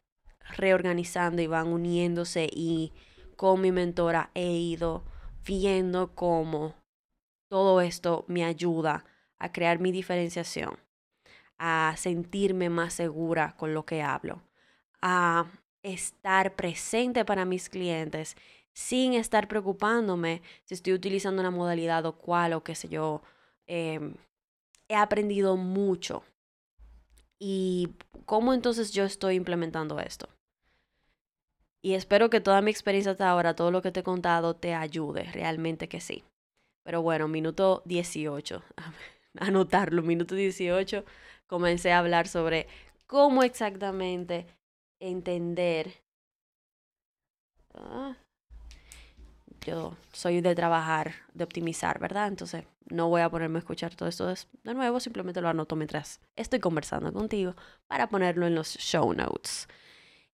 reorganizando 0.56 1.42
y 1.42 1.46
van 1.46 1.68
uniéndose 1.68 2.48
y 2.52 2.92
con 3.40 3.62
mi 3.62 3.72
mentora 3.72 4.30
he 4.34 4.52
ido 4.52 5.02
viendo 5.46 6.14
cómo 6.14 6.74
todo 7.48 7.80
esto 7.80 8.26
me 8.28 8.44
ayuda 8.44 9.06
a 9.38 9.50
crear 9.50 9.78
mi 9.78 9.92
diferenciación, 9.92 10.78
a 11.56 11.94
sentirme 11.96 12.68
más 12.68 12.92
segura 12.92 13.56
con 13.56 13.72
lo 13.72 13.86
que 13.86 14.02
hablo, 14.02 14.42
a 15.00 15.46
estar 15.82 16.54
presente 16.54 17.24
para 17.24 17.46
mis 17.46 17.70
clientes 17.70 18.36
sin 18.74 19.14
estar 19.14 19.48
preocupándome 19.48 20.42
si 20.64 20.74
estoy 20.74 20.92
utilizando 20.92 21.40
una 21.40 21.50
modalidad 21.50 22.04
o 22.04 22.18
cual 22.18 22.52
o 22.52 22.62
qué 22.62 22.74
sé 22.74 22.90
yo. 22.90 23.22
Em, 23.66 24.16
he 24.86 24.96
aprendido 24.96 25.56
mucho. 25.56 26.24
¿Y 27.38 27.88
cómo 28.26 28.52
entonces 28.52 28.92
yo 28.92 29.04
estoy 29.04 29.36
implementando 29.36 29.98
esto? 29.98 30.28
Y 31.82 31.94
espero 31.94 32.28
que 32.28 32.40
toda 32.40 32.60
mi 32.60 32.70
experiencia 32.70 33.12
hasta 33.12 33.30
ahora, 33.30 33.54
todo 33.54 33.70
lo 33.70 33.82
que 33.82 33.90
te 33.90 34.00
he 34.00 34.02
contado, 34.02 34.54
te 34.54 34.74
ayude, 34.74 35.24
realmente 35.24 35.88
que 35.88 36.00
sí. 36.00 36.24
Pero 36.84 37.02
bueno, 37.02 37.28
minuto 37.28 37.82
18, 37.86 38.62
anotarlo, 39.38 40.02
minuto 40.02 40.34
18, 40.34 41.04
comencé 41.46 41.92
a 41.92 41.98
hablar 41.98 42.28
sobre 42.28 42.66
cómo 43.06 43.42
exactamente 43.42 44.46
entender. 45.00 46.02
Ah, 47.74 48.16
yo 49.60 49.96
soy 50.12 50.40
de 50.40 50.54
trabajar, 50.54 51.12
de 51.34 51.44
optimizar, 51.44 51.98
¿verdad? 51.98 52.28
Entonces 52.28 52.64
no 52.86 53.08
voy 53.08 53.20
a 53.20 53.30
ponerme 53.30 53.58
a 53.58 53.60
escuchar 53.60 53.94
todo 53.94 54.08
esto 54.08 54.26
de 54.26 54.74
nuevo, 54.74 55.00
simplemente 55.00 55.40
lo 55.40 55.48
anoto 55.48 55.76
mientras 55.76 56.20
estoy 56.36 56.60
conversando 56.60 57.12
contigo 57.12 57.54
para 57.86 58.08
ponerlo 58.08 58.46
en 58.46 58.54
los 58.54 58.68
show 58.78 59.12
notes. 59.12 59.68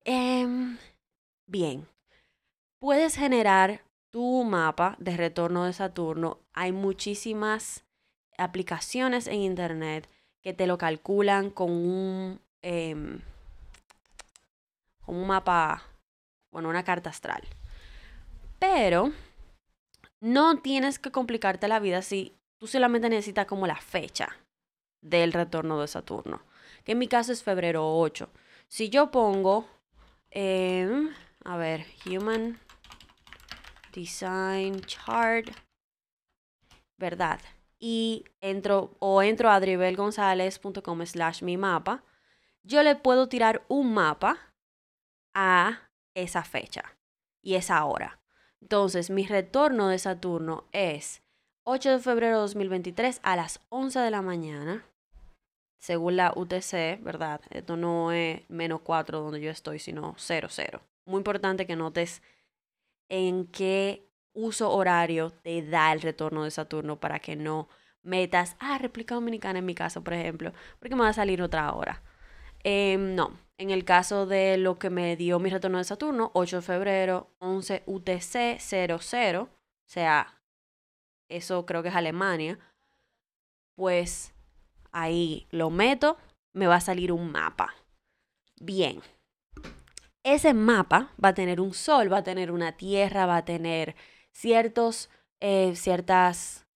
Em, 0.05 0.79
bien, 1.47 1.87
puedes 2.79 3.17
generar 3.17 3.83
tu 4.11 4.45
mapa 4.45 4.97
de 4.99 5.17
retorno 5.17 5.65
de 5.65 5.73
Saturno. 5.73 6.41
Hay 6.53 6.73
muchísimas 6.73 7.85
aplicaciones 8.39 9.27
en 9.27 9.41
Internet 9.41 10.09
que 10.43 10.53
te 10.53 10.67
lo 10.67 10.79
calculan 10.79 11.51
con 11.51 11.71
un... 11.71 12.41
Em, 12.63 13.21
como 15.05 15.21
un 15.21 15.29
mapa, 15.29 15.85
bueno, 16.51 16.69
una 16.69 16.85
carta 16.85 17.11
astral. 17.11 17.43
Pero 18.59 19.13
no 20.21 20.59
tienes 20.61 20.99
que 20.99 21.13
complicarte 21.13 21.69
la 21.69 21.79
vida 21.79 22.03
si 22.03 22.37
tú 22.59 22.67
solamente 22.67 23.09
necesitas 23.09 23.47
como 23.47 23.67
la 23.67 23.77
fecha 23.77 24.37
del 25.01 25.33
retorno 25.33 25.81
de 25.81 25.87
Saturno, 25.87 26.43
que 26.85 26.93
en 26.93 26.99
mi 26.99 27.07
caso 27.07 27.33
es 27.33 27.43
febrero 27.43 27.97
8. 27.97 28.29
Si 28.67 28.89
yo 28.89 29.11
pongo, 29.11 29.69
em, 30.31 31.11
a 31.47 31.57
ver, 31.57 31.87
Human 32.05 32.59
Design 33.93 34.81
Chart, 34.81 35.49
¿verdad? 36.99 37.41
Y 37.79 38.25
entro 38.41 38.97
o 38.99 39.23
entro 39.23 39.49
a 39.49 39.55
adribelgonzalez.com 39.55 41.07
slash 41.07 41.43
mi 41.43 41.57
mapa, 41.57 42.03
yo 42.65 42.83
le 42.83 42.97
puedo 42.97 43.29
tirar 43.29 43.65
un 43.69 43.95
mapa 43.95 44.55
a 45.35 45.89
esa 46.15 46.43
fecha 46.43 46.99
y 47.43 47.55
esa 47.55 47.85
hora. 47.85 48.21
Entonces, 48.61 49.09
mi 49.11 49.25
retorno 49.25 49.87
de 49.87 50.01
Saturno 50.01 50.65
es 50.73 51.23
8 51.63 51.91
de 51.91 51.99
febrero 52.01 52.37
de 52.37 52.43
2023 52.43 53.21
a 53.23 53.37
las 53.37 53.61
11 53.69 54.01
de 54.01 54.11
la 54.11 54.23
mañana, 54.23 54.85
según 55.79 56.17
la 56.17 56.33
UTC, 56.35 57.01
¿verdad? 57.05 57.41
Esto 57.51 57.77
no 57.77 58.11
es 58.11 58.43
menos 58.51 58.81
4 58.81 59.21
donde 59.21 59.41
yo 59.41 59.53
estoy, 59.53 59.79
sino 59.79 60.17
0, 60.19 60.49
0. 60.51 60.81
Muy 61.07 61.19
importante 61.19 61.67
que 61.67 61.77
notes 61.77 62.23
en 63.09 63.47
qué 63.47 64.07
uso 64.35 64.71
horario 64.71 65.31
te 65.31 65.63
da 65.63 65.93
el 65.93 66.03
retorno 66.03 66.45
de 66.45 66.51
Saturno 66.51 67.01
para 67.01 67.21
que 67.21 67.37
no 67.37 67.69
metas, 68.03 68.57
ah, 68.61 68.79
réplica 68.79 69.15
dominicana 69.15 69.59
en 69.59 69.67
mi 69.67 69.75
caso, 69.75 70.03
por 70.05 70.15
ejemplo, 70.15 70.53
porque 70.79 70.95
me 70.95 71.03
va 71.03 71.09
a 71.09 71.13
salir 71.13 71.43
otra 71.43 71.73
hora. 71.73 72.03
Em, 72.63 73.15
no, 73.15 73.39
en 73.59 73.71
el 73.71 73.85
caso 73.85 74.27
de 74.27 74.59
lo 74.59 74.79
que 74.79 74.91
me 74.91 75.17
dio 75.17 75.39
mi 75.39 75.51
retorno 75.51 75.79
de 75.79 75.85
Saturno, 75.85 76.31
8 76.35 76.57
de 76.57 76.63
febrero, 76.63 77.31
11 77.39 77.83
UTC 77.87 78.59
00, 78.59 79.45
o 79.45 79.51
sea, 79.89 80.41
eso 81.29 81.67
creo 81.67 81.83
que 81.83 81.89
es 81.89 81.97
Alemania, 81.97 82.59
pues 83.77 84.35
ahí 84.93 85.47
lo 85.51 85.71
meto, 85.71 86.17
me 86.55 86.67
va 86.67 86.77
a 86.77 86.81
salir 86.81 87.13
un 87.13 87.31
mapa. 87.31 87.75
Bien, 88.61 89.01
ese 90.27 90.55
mapa 90.55 91.13
va 91.23 91.29
a 91.29 91.35
tener 91.35 91.61
un 91.61 91.73
sol, 91.73 92.13
va 92.13 92.19
a 92.19 92.25
tener 92.25 92.51
una 92.51 92.77
tierra, 92.77 93.27
va 93.27 93.37
a 93.39 93.45
tener 93.45 93.95
ciertos, 94.33 95.09
eh, 95.39 95.77
ciertas 95.77 96.67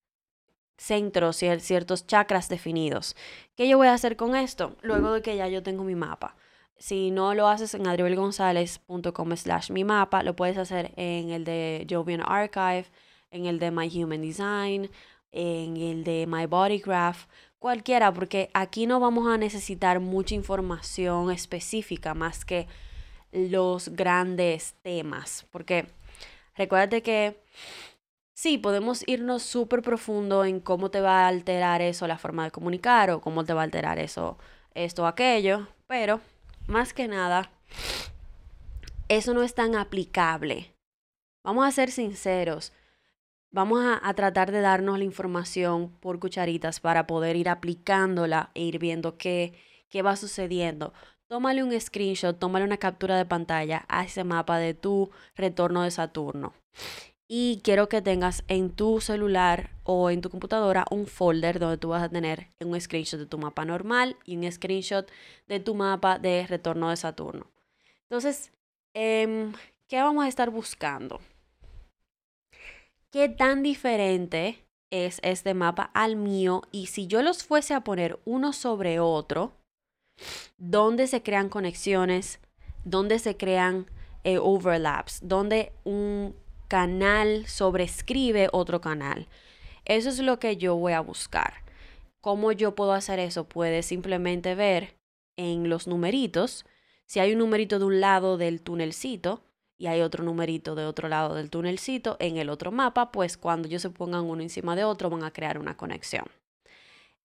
centros, 0.76 1.36
ciertos 1.36 2.06
chakras 2.06 2.48
definidos. 2.48 3.16
¿Qué 3.56 3.68
yo 3.68 3.76
voy 3.76 3.88
a 3.88 3.94
hacer 3.94 4.16
con 4.16 4.36
esto? 4.36 4.76
Luego 4.82 5.12
de 5.12 5.22
que 5.22 5.36
ya 5.36 5.48
yo 5.48 5.64
tengo 5.64 5.82
mi 5.82 5.96
mapa. 5.96 6.36
Si 6.78 7.10
no 7.10 7.34
lo 7.34 7.48
haces 7.48 7.74
en 7.74 7.88
adrielgonzalez.com 7.88 9.36
slash 9.36 9.72
mi 9.72 9.82
mapa, 9.82 10.22
lo 10.22 10.36
puedes 10.36 10.56
hacer 10.56 10.92
en 10.96 11.30
el 11.30 11.44
de 11.44 11.86
Jovian 11.90 12.22
Archive, 12.24 12.86
en 13.32 13.46
el 13.46 13.58
de 13.58 13.72
My 13.72 13.88
Human 13.92 14.22
Design, 14.22 14.90
en 15.32 15.76
el 15.76 16.04
de 16.04 16.26
My 16.28 16.46
Body 16.46 16.78
Graph, 16.78 17.26
cualquiera, 17.58 18.12
porque 18.12 18.48
aquí 18.54 18.86
no 18.86 19.00
vamos 19.00 19.26
a 19.26 19.36
necesitar 19.36 19.98
mucha 19.98 20.36
información 20.36 21.32
específica 21.32 22.14
más 22.14 22.44
que 22.44 22.68
los 23.32 23.90
grandes 23.90 24.74
temas, 24.82 25.46
porque 25.50 25.86
recuérdate 26.56 27.02
que 27.02 27.36
Sí, 28.40 28.56
podemos 28.56 29.06
irnos 29.06 29.42
súper 29.42 29.82
profundo 29.82 30.46
en 30.46 30.60
cómo 30.60 30.90
te 30.90 31.02
va 31.02 31.24
a 31.24 31.28
alterar 31.28 31.82
eso 31.82 32.06
la 32.06 32.16
forma 32.16 32.44
de 32.44 32.50
comunicar 32.50 33.10
o 33.10 33.20
cómo 33.20 33.44
te 33.44 33.52
va 33.52 33.60
a 33.60 33.64
alterar 33.64 33.98
eso, 33.98 34.38
esto 34.72 35.02
o 35.02 35.06
aquello, 35.06 35.68
pero 35.86 36.22
más 36.66 36.94
que 36.94 37.06
nada, 37.06 37.50
eso 39.08 39.34
no 39.34 39.42
es 39.42 39.54
tan 39.54 39.74
aplicable. 39.74 40.72
Vamos 41.44 41.66
a 41.66 41.70
ser 41.70 41.90
sinceros. 41.90 42.72
Vamos 43.50 43.84
a, 43.84 44.14
tratar 44.14 44.52
de 44.52 44.62
darnos 44.62 44.96
la 44.96 45.04
información 45.04 45.90
por 46.00 46.18
cucharitas 46.18 46.80
para 46.80 47.06
poder 47.06 47.36
ir 47.36 47.50
aplicándola 47.50 48.52
e 48.54 48.62
ir 48.62 48.78
viendo 48.78 49.18
qué, 49.18 49.52
qué 49.90 50.00
va 50.00 50.16
sucediendo. 50.16 50.94
Tómale 51.30 51.62
un 51.62 51.80
screenshot, 51.80 52.36
tómale 52.36 52.64
una 52.64 52.78
captura 52.78 53.16
de 53.16 53.24
pantalla 53.24 53.84
a 53.88 54.02
ese 54.02 54.24
mapa 54.24 54.58
de 54.58 54.74
tu 54.74 55.10
retorno 55.36 55.82
de 55.82 55.92
Saturno 55.92 56.54
y 57.28 57.60
quiero 57.62 57.88
que 57.88 58.02
tengas 58.02 58.42
en 58.48 58.70
tu 58.70 59.00
celular 59.00 59.70
o 59.84 60.10
en 60.10 60.22
tu 60.22 60.30
computadora 60.30 60.84
un 60.90 61.06
folder 61.06 61.60
donde 61.60 61.78
tú 61.78 61.90
vas 61.90 62.02
a 62.02 62.08
tener 62.08 62.48
un 62.58 62.80
screenshot 62.80 63.20
de 63.20 63.26
tu 63.26 63.38
mapa 63.38 63.64
normal 63.64 64.16
y 64.24 64.36
un 64.36 64.50
screenshot 64.50 65.08
de 65.46 65.60
tu 65.60 65.76
mapa 65.76 66.18
de 66.18 66.44
retorno 66.48 66.90
de 66.90 66.96
Saturno. 66.96 67.46
Entonces, 68.08 68.50
em, 68.94 69.52
¿qué 69.86 70.02
vamos 70.02 70.24
a 70.24 70.28
estar 70.28 70.50
buscando? 70.50 71.20
¿Qué 73.12 73.28
tan 73.28 73.62
diferente 73.62 74.64
es 74.90 75.20
este 75.22 75.54
mapa 75.54 75.92
al 75.94 76.16
mío? 76.16 76.62
Y 76.72 76.86
si 76.86 77.06
yo 77.06 77.22
los 77.22 77.44
fuese 77.44 77.74
a 77.74 77.84
poner 77.84 78.18
uno 78.24 78.52
sobre 78.52 78.98
otro, 78.98 79.52
¿dónde 80.58 81.06
se 81.06 81.22
crean 81.22 81.48
conexiones? 81.48 82.40
¿Dónde 82.84 83.18
se 83.18 83.36
crean 83.36 83.86
eh, 84.24 84.38
overlaps? 84.38 85.20
¿Dónde 85.22 85.72
un 85.84 86.34
canal 86.70 87.48
sobrescribe 87.48 88.48
otro 88.52 88.80
canal. 88.80 89.26
Eso 89.84 90.08
es 90.08 90.20
lo 90.20 90.38
que 90.38 90.56
yo 90.56 90.76
voy 90.76 90.92
a 90.92 91.00
buscar. 91.00 91.64
¿Cómo 92.20 92.52
yo 92.52 92.76
puedo 92.76 92.92
hacer 92.92 93.18
eso? 93.18 93.48
Puedes 93.48 93.86
simplemente 93.86 94.54
ver 94.54 94.94
en 95.36 95.68
los 95.68 95.88
numeritos. 95.88 96.64
Si 97.06 97.18
hay 97.18 97.32
un 97.32 97.40
numerito 97.40 97.80
de 97.80 97.86
un 97.86 98.00
lado 98.00 98.38
del 98.38 98.62
túnelcito 98.62 99.42
y 99.78 99.88
hay 99.88 100.00
otro 100.00 100.22
numerito 100.22 100.76
de 100.76 100.84
otro 100.84 101.08
lado 101.08 101.34
del 101.34 101.50
túnelcito 101.50 102.16
en 102.20 102.36
el 102.36 102.48
otro 102.48 102.70
mapa, 102.70 103.10
pues 103.10 103.36
cuando 103.36 103.66
ellos 103.66 103.82
se 103.82 103.90
pongan 103.90 104.26
uno 104.26 104.40
encima 104.40 104.76
de 104.76 104.84
otro 104.84 105.10
van 105.10 105.24
a 105.24 105.32
crear 105.32 105.58
una 105.58 105.76
conexión. 105.76 106.26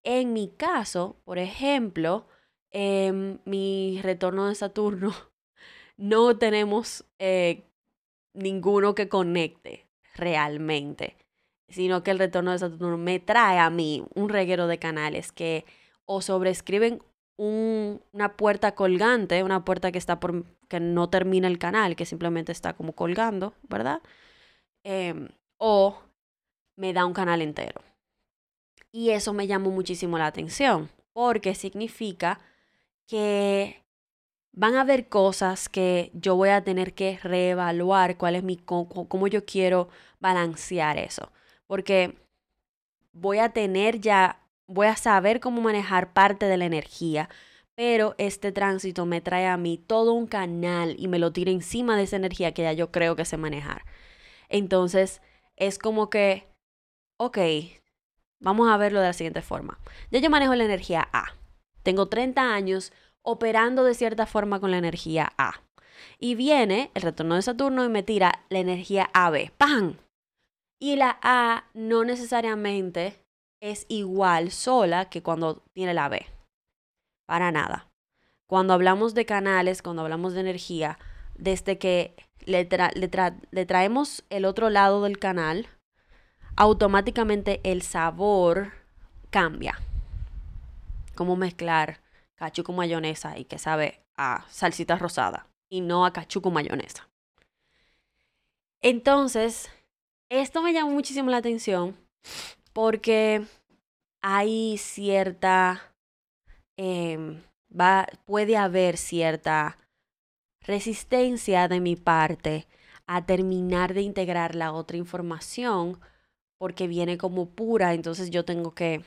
En 0.02 0.34
mi 0.34 0.48
caso, 0.48 1.18
por 1.24 1.38
ejemplo, 1.38 2.26
en 2.72 3.42
mi 3.46 4.00
retorno 4.02 4.48
de 4.48 4.56
Saturno, 4.56 5.14
no 5.98 6.38
tenemos 6.38 7.06
eh, 7.20 7.64
ninguno 8.34 8.96
que 8.96 9.10
conecte 9.10 9.88
realmente, 10.16 11.18
sino 11.70 12.04
que 12.04 12.12
el 12.12 12.20
retorno 12.20 12.52
de 12.52 12.60
Saturno 12.60 12.98
me 12.98 13.20
trae 13.20 13.60
a 13.60 13.70
mí 13.70 14.04
un 14.14 14.30
reguero 14.30 14.68
de 14.68 14.80
canales 14.80 15.32
que 15.32 15.66
o 16.06 16.22
sobrescriben 16.22 17.02
una 17.38 18.38
puerta 18.38 18.76
colgante, 18.76 19.44
una 19.44 19.66
puerta 19.66 19.92
que 19.92 19.98
está 19.98 20.20
por 20.20 20.46
que 20.68 20.80
no 20.80 21.10
termina 21.10 21.48
el 21.48 21.60
canal, 21.60 21.96
que 21.96 22.06
simplemente 22.06 22.52
está 22.52 22.74
como 22.74 22.94
colgando, 22.94 23.54
¿verdad? 23.64 24.02
Em, 24.84 25.30
o 25.58 25.98
me 26.78 26.94
da 26.94 27.06
un 27.06 27.14
canal 27.14 27.42
entero. 27.42 27.82
Y 28.92 29.12
eso 29.12 29.34
me 29.34 29.48
llamó 29.48 29.72
muchísimo 29.72 30.18
la 30.18 30.28
atención, 30.28 30.90
porque 31.14 31.56
significa 31.56 32.40
que 33.08 33.84
van 34.54 34.76
a 34.76 34.82
haber 34.82 35.10
cosas 35.10 35.70
que 35.70 36.12
yo 36.14 36.36
voy 36.36 36.50
a 36.50 36.64
tener 36.64 36.94
que 36.94 37.20
reevaluar 37.22 38.18
cuál 38.18 38.36
es 38.36 38.44
mi 38.44 38.58
cómo 38.58 39.28
yo 39.28 39.46
quiero 39.46 39.90
balancear 40.20 40.98
eso, 40.98 41.32
porque 41.68 42.16
voy 43.14 43.40
a 43.40 43.50
tener 43.50 44.00
ya 44.00 44.42
voy 44.68 44.88
a 44.88 44.96
saber 44.96 45.40
cómo 45.40 45.62
manejar 45.62 46.14
parte 46.14 46.46
de 46.48 46.58
la 46.58 46.66
energía, 46.66 47.30
pero 47.76 48.16
este 48.18 48.52
tránsito 48.52 49.06
me 49.06 49.22
trae 49.22 49.48
a 49.48 49.58
mí 49.58 49.78
todo 49.78 50.14
un 50.14 50.28
canal 50.28 50.96
y 50.98 51.08
me 51.08 51.20
lo 51.20 51.32
tira 51.34 51.52
encima 51.52 51.98
de 51.98 52.04
esa 52.04 52.16
energía 52.16 52.54
que 52.54 52.64
ya 52.64 52.74
yo 52.74 52.92
creo 52.92 53.16
que 53.16 53.26
sé 53.26 53.38
manejar. 53.38 53.84
Entonces, 54.50 55.22
es 55.58 55.78
como 55.80 56.10
que 56.10 56.48
ok, 57.18 57.38
vamos 58.40 58.70
a 58.70 58.78
verlo 58.78 59.00
de 59.00 59.08
la 59.08 59.14
siguiente 59.14 59.42
forma. 59.42 59.80
Ya 60.12 60.20
yo 60.20 60.30
manejo 60.30 60.56
la 60.56 60.66
energía 60.66 61.08
A. 61.14 61.34
Tengo 61.86 62.08
30 62.08 62.52
años, 62.52 62.92
operando 63.22 63.84
de 63.84 63.94
cierta 63.94 64.26
forma 64.26 64.60
con 64.60 64.72
la 64.72 64.80
energía 64.80 65.34
A. 65.38 65.62
Y 66.18 66.34
viene 66.34 66.90
el 66.96 67.04
retorno 67.04 67.36
de 67.36 67.44
Saturno 67.44 67.86
y 67.86 67.90
me 67.90 68.02
tira 68.02 68.44
la 68.50 68.58
energía 68.58 69.12
AB. 69.14 69.52
¡Pam! 69.56 69.98
Y 70.82 70.96
la 70.96 71.20
A 71.22 71.66
no 71.76 72.04
necesariamente 72.04 73.22
es 73.62 73.86
igual 73.88 74.50
sola 74.50 75.12
que 75.12 75.22
cuando 75.22 75.62
tiene 75.74 75.94
la 75.94 76.10
B. 76.10 76.26
Para 77.28 77.52
nada. 77.52 77.88
Cuando 78.50 78.74
hablamos 78.74 79.14
de 79.14 79.28
canales, 79.28 79.84
cuando 79.84 80.02
hablamos 80.02 80.34
de 80.34 80.40
energía, 80.40 80.98
desde 81.36 81.78
que 81.78 82.16
le, 82.46 82.68
le 83.52 83.66
traemos 83.68 84.24
el 84.32 84.46
otro 84.46 84.72
lado 84.72 85.04
del 85.04 85.20
canal, 85.20 85.68
automáticamente 86.56 87.62
el 87.64 87.84
sabor 87.84 88.72
cambia. 89.30 89.80
Cómo 91.16 91.36
mezclar 91.36 92.02
cachuco 92.36 92.74
mayonesa 92.74 93.38
y 93.38 93.46
que 93.46 93.58
sabe 93.58 94.02
a 94.18 94.46
salsita 94.50 94.98
rosada 94.98 95.48
y 95.70 95.82
no 95.82 96.06
a 96.06 96.14
cachuco 96.14 96.52
mayonesa. 96.52 97.10
Entonces, 98.82 99.70
esto 100.30 100.62
me 100.62 100.74
llamó 100.74 100.92
muchísimo 100.92 101.32
la 101.32 101.38
atención 101.38 101.98
porque 102.74 103.46
hay 104.22 104.78
cierta, 104.78 105.94
em, 106.78 107.42
va, 107.70 108.08
puede 108.26 108.58
haber 108.58 108.98
cierta 108.98 109.78
resistencia 110.62 111.68
de 111.68 111.80
mi 111.80 111.96
parte 111.96 112.68
a 113.08 113.26
terminar 113.26 113.94
de 113.94 114.02
integrar 114.02 114.56
la 114.56 114.74
otra 114.74 114.98
información 114.98 116.00
porque 116.58 116.88
viene 116.88 117.18
como 117.18 117.50
pura, 117.50 117.94
entonces 117.94 118.30
yo 118.32 118.46
tengo 118.46 118.74
que, 118.74 119.04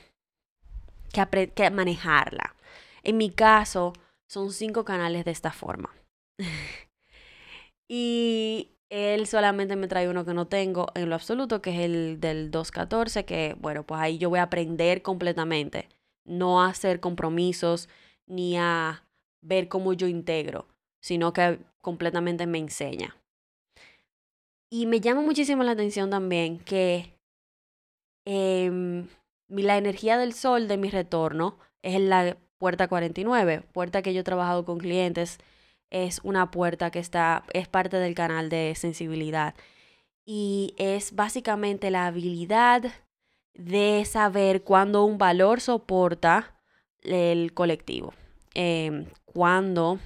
que, 1.09 1.69
manejarla. 1.69 2.55
En 3.03 3.17
mi 3.17 3.29
caso, 3.29 3.93
son 4.27 4.51
cinco 4.51 4.85
canales 4.85 5.25
de 5.25 5.31
esta 5.31 5.51
forma. 5.51 5.89
y 7.87 8.71
él 8.89 9.27
solamente 9.27 9.75
me 9.75 9.87
trae 9.87 10.09
uno 10.09 10.25
que 10.25 10.33
no 10.33 10.47
tengo 10.47 10.87
en 10.95 11.09
lo 11.09 11.15
absoluto, 11.15 11.61
que 11.61 11.71
es 11.71 11.79
el 11.79 12.19
del 12.19 12.51
214, 12.51 13.25
que 13.25 13.55
bueno, 13.59 13.83
pues 13.83 14.01
ahí 14.01 14.17
yo 14.17 14.29
voy 14.29 14.39
a 14.39 14.43
aprender 14.43 15.01
completamente. 15.01 15.89
No 16.25 16.61
a 16.61 16.69
hacer 16.69 16.99
compromisos 16.99 17.89
ni 18.27 18.57
a 18.57 19.03
ver 19.41 19.67
cómo 19.67 19.93
yo 19.93 20.07
integro, 20.07 20.67
sino 21.01 21.33
que 21.33 21.59
completamente 21.81 22.45
me 22.47 22.59
enseña. 22.59 23.15
Y 24.69 24.85
me 24.85 25.01
llama 25.01 25.21
muchísimo 25.21 25.63
la 25.63 25.71
atención 25.71 26.09
también 26.09 26.59
que 26.59 27.15
em, 28.25 29.07
la 29.49 29.77
energía 29.77 30.17
del 30.17 30.33
sol 30.33 30.67
de 30.67 30.77
mi 30.77 30.89
retorno 30.89 31.57
es 31.81 31.99
la 31.99 32.37
puerta 32.57 32.87
49, 32.87 33.63
puerta 33.73 34.01
que 34.01 34.13
yo 34.13 34.21
he 34.21 34.23
trabajado 34.23 34.65
con 34.65 34.77
clientes, 34.77 35.39
es 35.89 36.19
una 36.23 36.51
puerta 36.51 36.91
que 36.91 36.99
está, 36.99 37.43
es 37.53 37.67
parte 37.67 37.97
del 37.97 38.15
canal 38.15 38.49
de 38.49 38.73
sensibilidad. 38.75 39.55
Y 40.25 40.75
es 40.77 41.15
básicamente 41.15 41.89
la 41.89 42.05
habilidad 42.05 42.83
de 43.55 44.05
saber 44.05 44.63
cuándo 44.63 45.03
un 45.03 45.17
valor 45.17 45.61
soporta 45.61 46.55
el 47.01 47.53
colectivo, 47.53 48.13
em, 48.53 49.07
cuando, 49.25 49.99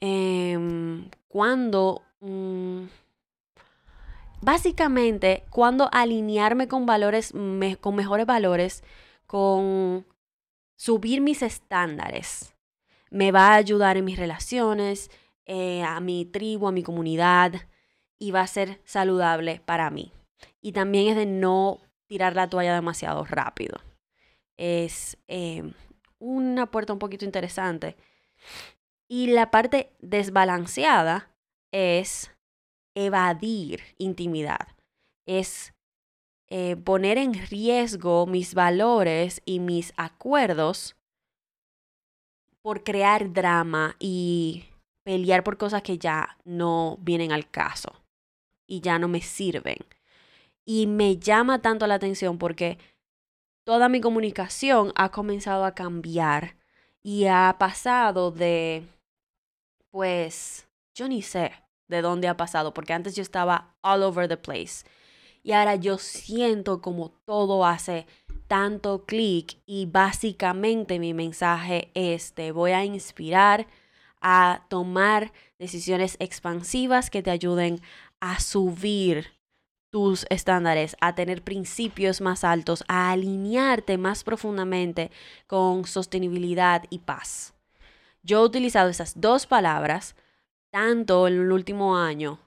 em, 0.00 1.08
cuando, 1.28 2.02
básicamente, 4.40 5.44
cuando 5.50 5.88
alinearme 5.92 6.68
con 6.68 6.86
valores, 6.86 7.32
con 7.80 7.96
mejores 7.96 8.26
valores, 8.26 8.84
con 9.26 10.06
subir 10.76 11.20
mis 11.20 11.42
estándares 11.42 12.54
me 13.10 13.32
va 13.32 13.48
a 13.48 13.54
ayudar 13.56 13.96
en 13.96 14.04
mis 14.04 14.18
relaciones, 14.18 15.10
eh, 15.46 15.82
a 15.82 16.00
mi 16.00 16.24
tribu, 16.24 16.68
a 16.68 16.72
mi 16.72 16.82
comunidad 16.82 17.54
y 18.18 18.30
va 18.30 18.42
a 18.42 18.46
ser 18.46 18.80
saludable 18.84 19.60
para 19.64 19.90
mí. 19.90 20.12
Y 20.60 20.72
también 20.72 21.08
es 21.08 21.16
de 21.16 21.26
no 21.26 21.80
tirar 22.06 22.34
la 22.34 22.48
toalla 22.48 22.74
demasiado 22.74 23.24
rápido. 23.24 23.78
Es 24.56 25.16
eh, 25.28 25.72
una 26.18 26.70
puerta 26.70 26.92
un 26.92 26.98
poquito 26.98 27.24
interesante. 27.24 27.96
Y 29.08 29.28
la 29.28 29.50
parte 29.50 29.90
desbalanceada 30.00 31.30
es 31.72 32.30
evadir 33.06 33.82
intimidad. 33.98 34.68
Es 35.26 35.72
eh, 36.48 36.76
poner 36.76 37.18
en 37.18 37.34
riesgo 37.34 38.26
mis 38.26 38.54
valores 38.54 39.40
y 39.44 39.60
mis 39.60 39.92
acuerdos 39.96 40.96
por 42.60 42.82
crear 42.82 43.32
drama 43.32 43.96
y 43.98 44.64
pelear 45.04 45.44
por 45.44 45.56
cosas 45.56 45.82
que 45.82 45.98
ya 45.98 46.38
no 46.44 46.98
vienen 47.00 47.32
al 47.32 47.48
caso 47.48 47.92
y 48.66 48.80
ya 48.80 48.98
no 48.98 49.08
me 49.08 49.20
sirven. 49.20 49.78
Y 50.64 50.86
me 50.86 51.16
llama 51.18 51.62
tanto 51.62 51.86
la 51.86 51.94
atención 51.94 52.36
porque 52.36 52.78
toda 53.64 53.88
mi 53.88 54.00
comunicación 54.00 54.92
ha 54.96 55.10
comenzado 55.10 55.64
a 55.64 55.74
cambiar 55.74 56.56
y 57.02 57.26
ha 57.26 57.54
pasado 57.58 58.32
de, 58.32 58.82
pues, 59.90 60.68
yo 60.94 61.08
ni 61.08 61.22
sé 61.22 61.52
de 61.88 62.02
dónde 62.02 62.28
ha 62.28 62.36
pasado, 62.36 62.74
porque 62.74 62.92
antes 62.92 63.16
yo 63.16 63.22
estaba 63.22 63.74
all 63.82 64.02
over 64.02 64.28
the 64.28 64.36
place. 64.36 64.84
Y 65.42 65.52
ahora 65.52 65.76
yo 65.76 65.98
siento 65.98 66.80
como 66.80 67.10
todo 67.24 67.64
hace 67.64 68.06
tanto 68.46 69.04
clic 69.04 69.58
y 69.66 69.86
básicamente 69.86 70.98
mi 70.98 71.14
mensaje 71.14 71.90
es 71.94 72.32
te 72.32 72.50
voy 72.52 72.72
a 72.72 72.84
inspirar 72.84 73.66
a 74.20 74.64
tomar 74.68 75.32
decisiones 75.58 76.16
expansivas 76.18 77.10
que 77.10 77.22
te 77.22 77.30
ayuden 77.30 77.80
a 78.20 78.40
subir 78.40 79.38
tus 79.90 80.26
estándares, 80.28 80.96
a 81.00 81.14
tener 81.14 81.42
principios 81.42 82.20
más 82.20 82.44
altos, 82.44 82.84
a 82.88 83.10
alinearte 83.10 83.96
más 83.96 84.24
profundamente 84.24 85.10
con 85.46 85.86
sostenibilidad 85.86 86.84
y 86.90 86.98
paz. 86.98 87.54
Yo 88.22 88.40
he 88.40 88.44
utilizado 88.44 88.90
esas 88.90 89.20
dos 89.20 89.46
palabras 89.46 90.14
tanto 90.70 91.28
en 91.28 91.34
el 91.34 91.52
último 91.52 91.96
año 91.96 92.38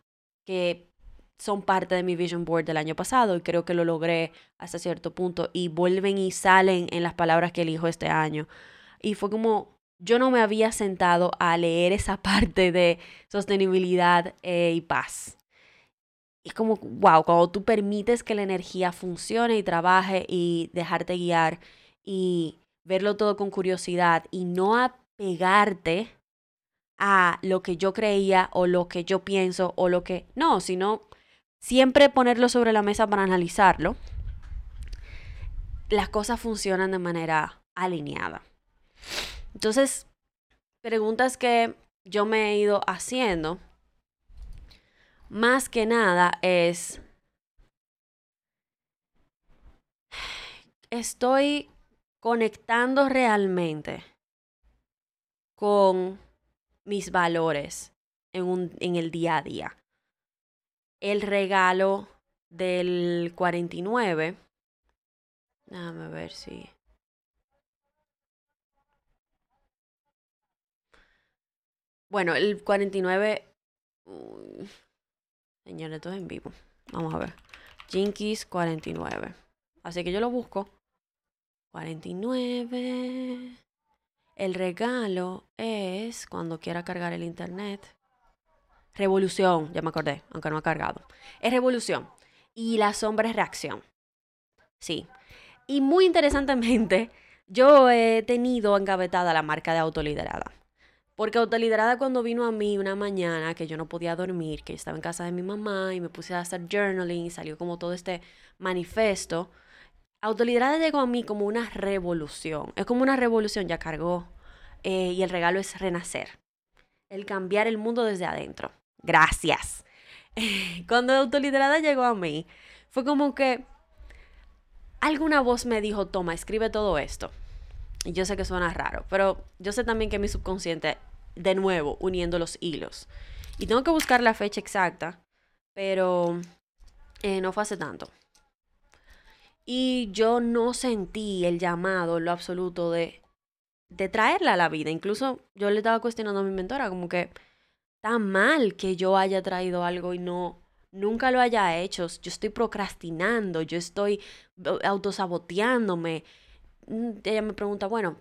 que 0.45 0.91
son 1.37 1.63
parte 1.63 1.95
de 1.95 2.03
mi 2.03 2.15
vision 2.15 2.45
board 2.45 2.65
del 2.65 2.77
año 2.77 2.95
pasado 2.95 3.35
y 3.35 3.41
creo 3.41 3.65
que 3.65 3.73
lo 3.73 3.83
logré 3.83 4.31
hasta 4.59 4.77
cierto 4.77 5.15
punto 5.15 5.49
y 5.53 5.69
vuelven 5.69 6.19
y 6.19 6.31
salen 6.31 6.87
en 6.91 7.01
las 7.01 7.15
palabras 7.15 7.51
que 7.51 7.63
elijo 7.63 7.87
este 7.87 8.09
año. 8.09 8.47
Y 9.01 9.15
fue 9.15 9.31
como, 9.31 9.79
yo 9.97 10.19
no 10.19 10.29
me 10.29 10.39
había 10.39 10.71
sentado 10.71 11.31
a 11.39 11.57
leer 11.57 11.93
esa 11.93 12.17
parte 12.21 12.71
de 12.71 12.99
sostenibilidad 13.27 14.35
eh, 14.43 14.73
y 14.75 14.81
paz. 14.81 15.37
Es 16.43 16.53
como, 16.53 16.75
wow, 16.75 17.23
cuando 17.23 17.49
tú 17.49 17.63
permites 17.63 18.23
que 18.23 18.35
la 18.35 18.43
energía 18.43 18.91
funcione 18.91 19.57
y 19.57 19.63
trabaje 19.63 20.25
y 20.27 20.69
dejarte 20.73 21.15
guiar 21.15 21.59
y 22.03 22.59
verlo 22.83 23.17
todo 23.17 23.35
con 23.37 23.49
curiosidad 23.51 24.25
y 24.31 24.45
no 24.45 24.77
apegarte 24.77 26.09
a 27.03 27.39
lo 27.41 27.63
que 27.63 27.77
yo 27.77 27.93
creía 27.93 28.49
o 28.53 28.67
lo 28.67 28.87
que 28.87 29.03
yo 29.03 29.25
pienso 29.25 29.73
o 29.75 29.89
lo 29.89 30.03
que... 30.03 30.27
No, 30.35 30.59
sino 30.59 31.01
siempre 31.59 32.09
ponerlo 32.09 32.47
sobre 32.47 32.73
la 32.73 32.83
mesa 32.83 33.07
para 33.07 33.23
analizarlo. 33.23 33.95
Las 35.89 36.09
cosas 36.09 36.39
funcionan 36.39 36.91
de 36.91 36.99
manera 36.99 37.59
alineada. 37.73 38.43
Entonces, 39.55 40.05
preguntas 40.81 41.37
que 41.37 41.75
yo 42.05 42.25
me 42.25 42.51
he 42.51 42.57
ido 42.59 42.81
haciendo 42.85 43.59
más 45.27 45.69
que 45.69 45.87
nada 45.87 46.33
es, 46.43 47.01
estoy 50.91 51.71
conectando 52.19 53.09
realmente 53.09 54.03
con 55.55 56.19
mis 56.91 57.09
valores 57.11 57.93
en, 58.33 58.97
el 58.97 59.11
día 59.11 59.37
a 59.37 59.41
día. 59.41 59.77
El 60.99 61.21
regalo 61.21 62.09
del 62.49 63.31
49. 63.33 64.35
Déjame 65.67 66.09
ver 66.09 66.33
si. 66.33 66.69
Bueno, 72.09 72.35
el 72.35 72.61
49. 72.61 73.45
Señores, 75.63 75.95
esto 75.95 76.11
es 76.11 76.17
en 76.17 76.27
vivo. 76.27 76.51
Vamos 76.91 77.13
a 77.13 77.19
ver. 77.19 77.33
Jinkies 77.87 78.45
49. 78.45 79.33
Así 79.83 80.03
que 80.03 80.11
yo 80.11 80.19
lo 80.19 80.29
busco. 80.29 80.67
49. 81.71 83.55
El 84.35 84.53
regalo 84.53 85.47
es 85.57 86.25
cuando 86.25 86.59
quiera 86.59 86.83
cargar 86.83 87.13
el 87.13 87.23
internet. 87.23 87.95
Revolución, 88.95 89.71
ya 89.73 89.81
me 89.81 89.89
acordé, 89.89 90.23
aunque 90.31 90.49
no 90.49 90.57
ha 90.57 90.61
cargado. 90.61 91.01
Es 91.41 91.51
revolución. 91.51 92.09
Y 92.53 92.77
la 92.77 92.93
sombra 92.93 93.29
es 93.29 93.35
reacción. 93.35 93.81
Sí. 94.79 95.07
Y 95.67 95.81
muy 95.81 96.05
interesantemente, 96.05 97.11
yo 97.47 97.89
he 97.89 98.23
tenido 98.23 98.77
engavetada 98.77 99.33
la 99.33 99.43
marca 99.43 99.73
de 99.73 99.79
autoliderada. 99.79 100.51
Porque 101.15 101.37
Autoliderada 101.37 101.99
cuando 101.99 102.23
vino 102.23 102.45
a 102.45 102.51
mí 102.51 102.79
una 102.79 102.95
mañana 102.95 103.53
que 103.53 103.67
yo 103.67 103.77
no 103.77 103.87
podía 103.87 104.15
dormir, 104.15 104.63
que 104.63 104.73
estaba 104.73 104.97
en 104.97 105.03
casa 105.03 105.23
de 105.23 105.31
mi 105.31 105.43
mamá 105.43 105.93
y 105.93 106.01
me 106.01 106.09
puse 106.09 106.33
a 106.33 106.39
hacer 106.39 106.67
journaling 106.67 107.29
salió 107.29 107.59
como 107.59 107.77
todo 107.77 107.93
este 107.93 108.21
manifesto, 108.57 109.51
Autoliderada 110.21 110.77
llegó 110.77 110.99
a 110.99 111.07
mí 111.07 111.23
como 111.23 111.45
una 111.45 111.69
revolución. 111.71 112.73
Es 112.75 112.85
como 112.85 113.01
una 113.01 113.15
revolución, 113.15 113.67
ya 113.67 113.79
cargó. 113.79 114.27
Eh, 114.83 115.13
y 115.13 115.23
el 115.23 115.29
regalo 115.29 115.59
es 115.59 115.79
renacer. 115.79 116.39
El 117.09 117.25
cambiar 117.25 117.67
el 117.67 117.77
mundo 117.77 118.03
desde 118.03 118.25
adentro. 118.25 118.71
Gracias. 119.01 119.83
Cuando 120.87 121.13
Autoliderada 121.13 121.79
llegó 121.79 122.03
a 122.03 122.13
mí, 122.13 122.45
fue 122.89 123.03
como 123.03 123.33
que 123.33 123.65
alguna 124.99 125.41
voz 125.41 125.65
me 125.65 125.81
dijo, 125.81 126.07
toma, 126.07 126.33
escribe 126.33 126.69
todo 126.69 126.97
esto. 126.97 127.31
Y 128.05 128.13
yo 128.13 128.25
sé 128.25 128.37
que 128.37 128.45
suena 128.45 128.73
raro, 128.73 129.05
pero 129.09 129.43
yo 129.59 129.71
sé 129.71 129.83
también 129.83 130.09
que 130.09 130.19
mi 130.19 130.27
subconsciente 130.27 130.97
de 131.35 131.55
nuevo 131.55 131.97
uniendo 131.99 132.39
los 132.39 132.57
hilos. 132.61 133.07
Y 133.57 133.67
tengo 133.67 133.83
que 133.83 133.91
buscar 133.91 134.21
la 134.21 134.33
fecha 134.33 134.59
exacta, 134.59 135.19
pero 135.73 136.39
eh, 137.21 137.41
no 137.41 137.51
fue 137.51 137.63
hace 137.63 137.77
tanto. 137.77 138.07
Y 139.65 140.09
yo 140.11 140.39
no 140.39 140.73
sentí 140.73 141.45
el 141.45 141.59
llamado, 141.59 142.19
lo 142.19 142.31
absoluto 142.31 142.91
de, 142.91 143.21
de 143.89 144.09
traerla 144.09 144.53
a 144.53 144.57
la 144.57 144.69
vida. 144.69 144.89
Incluso 144.89 145.39
yo 145.55 145.69
le 145.69 145.77
estaba 145.77 145.99
cuestionando 145.99 146.41
a 146.41 146.43
mi 146.43 146.51
mentora, 146.51 146.89
como 146.89 147.07
que 147.09 147.29
está 147.97 148.17
mal 148.19 148.75
que 148.75 148.95
yo 148.95 149.17
haya 149.17 149.43
traído 149.43 149.83
algo 149.83 150.13
y 150.13 150.19
no, 150.19 150.61
nunca 150.91 151.31
lo 151.31 151.39
haya 151.39 151.77
hecho. 151.77 152.07
Yo 152.07 152.29
estoy 152.29 152.49
procrastinando, 152.49 153.61
yo 153.61 153.77
estoy 153.77 154.21
autosaboteándome. 154.83 156.23
Mm, 156.87 157.11
ella 157.23 157.41
me 157.41 157.53
pregunta, 157.53 157.87
bueno, 157.87 158.17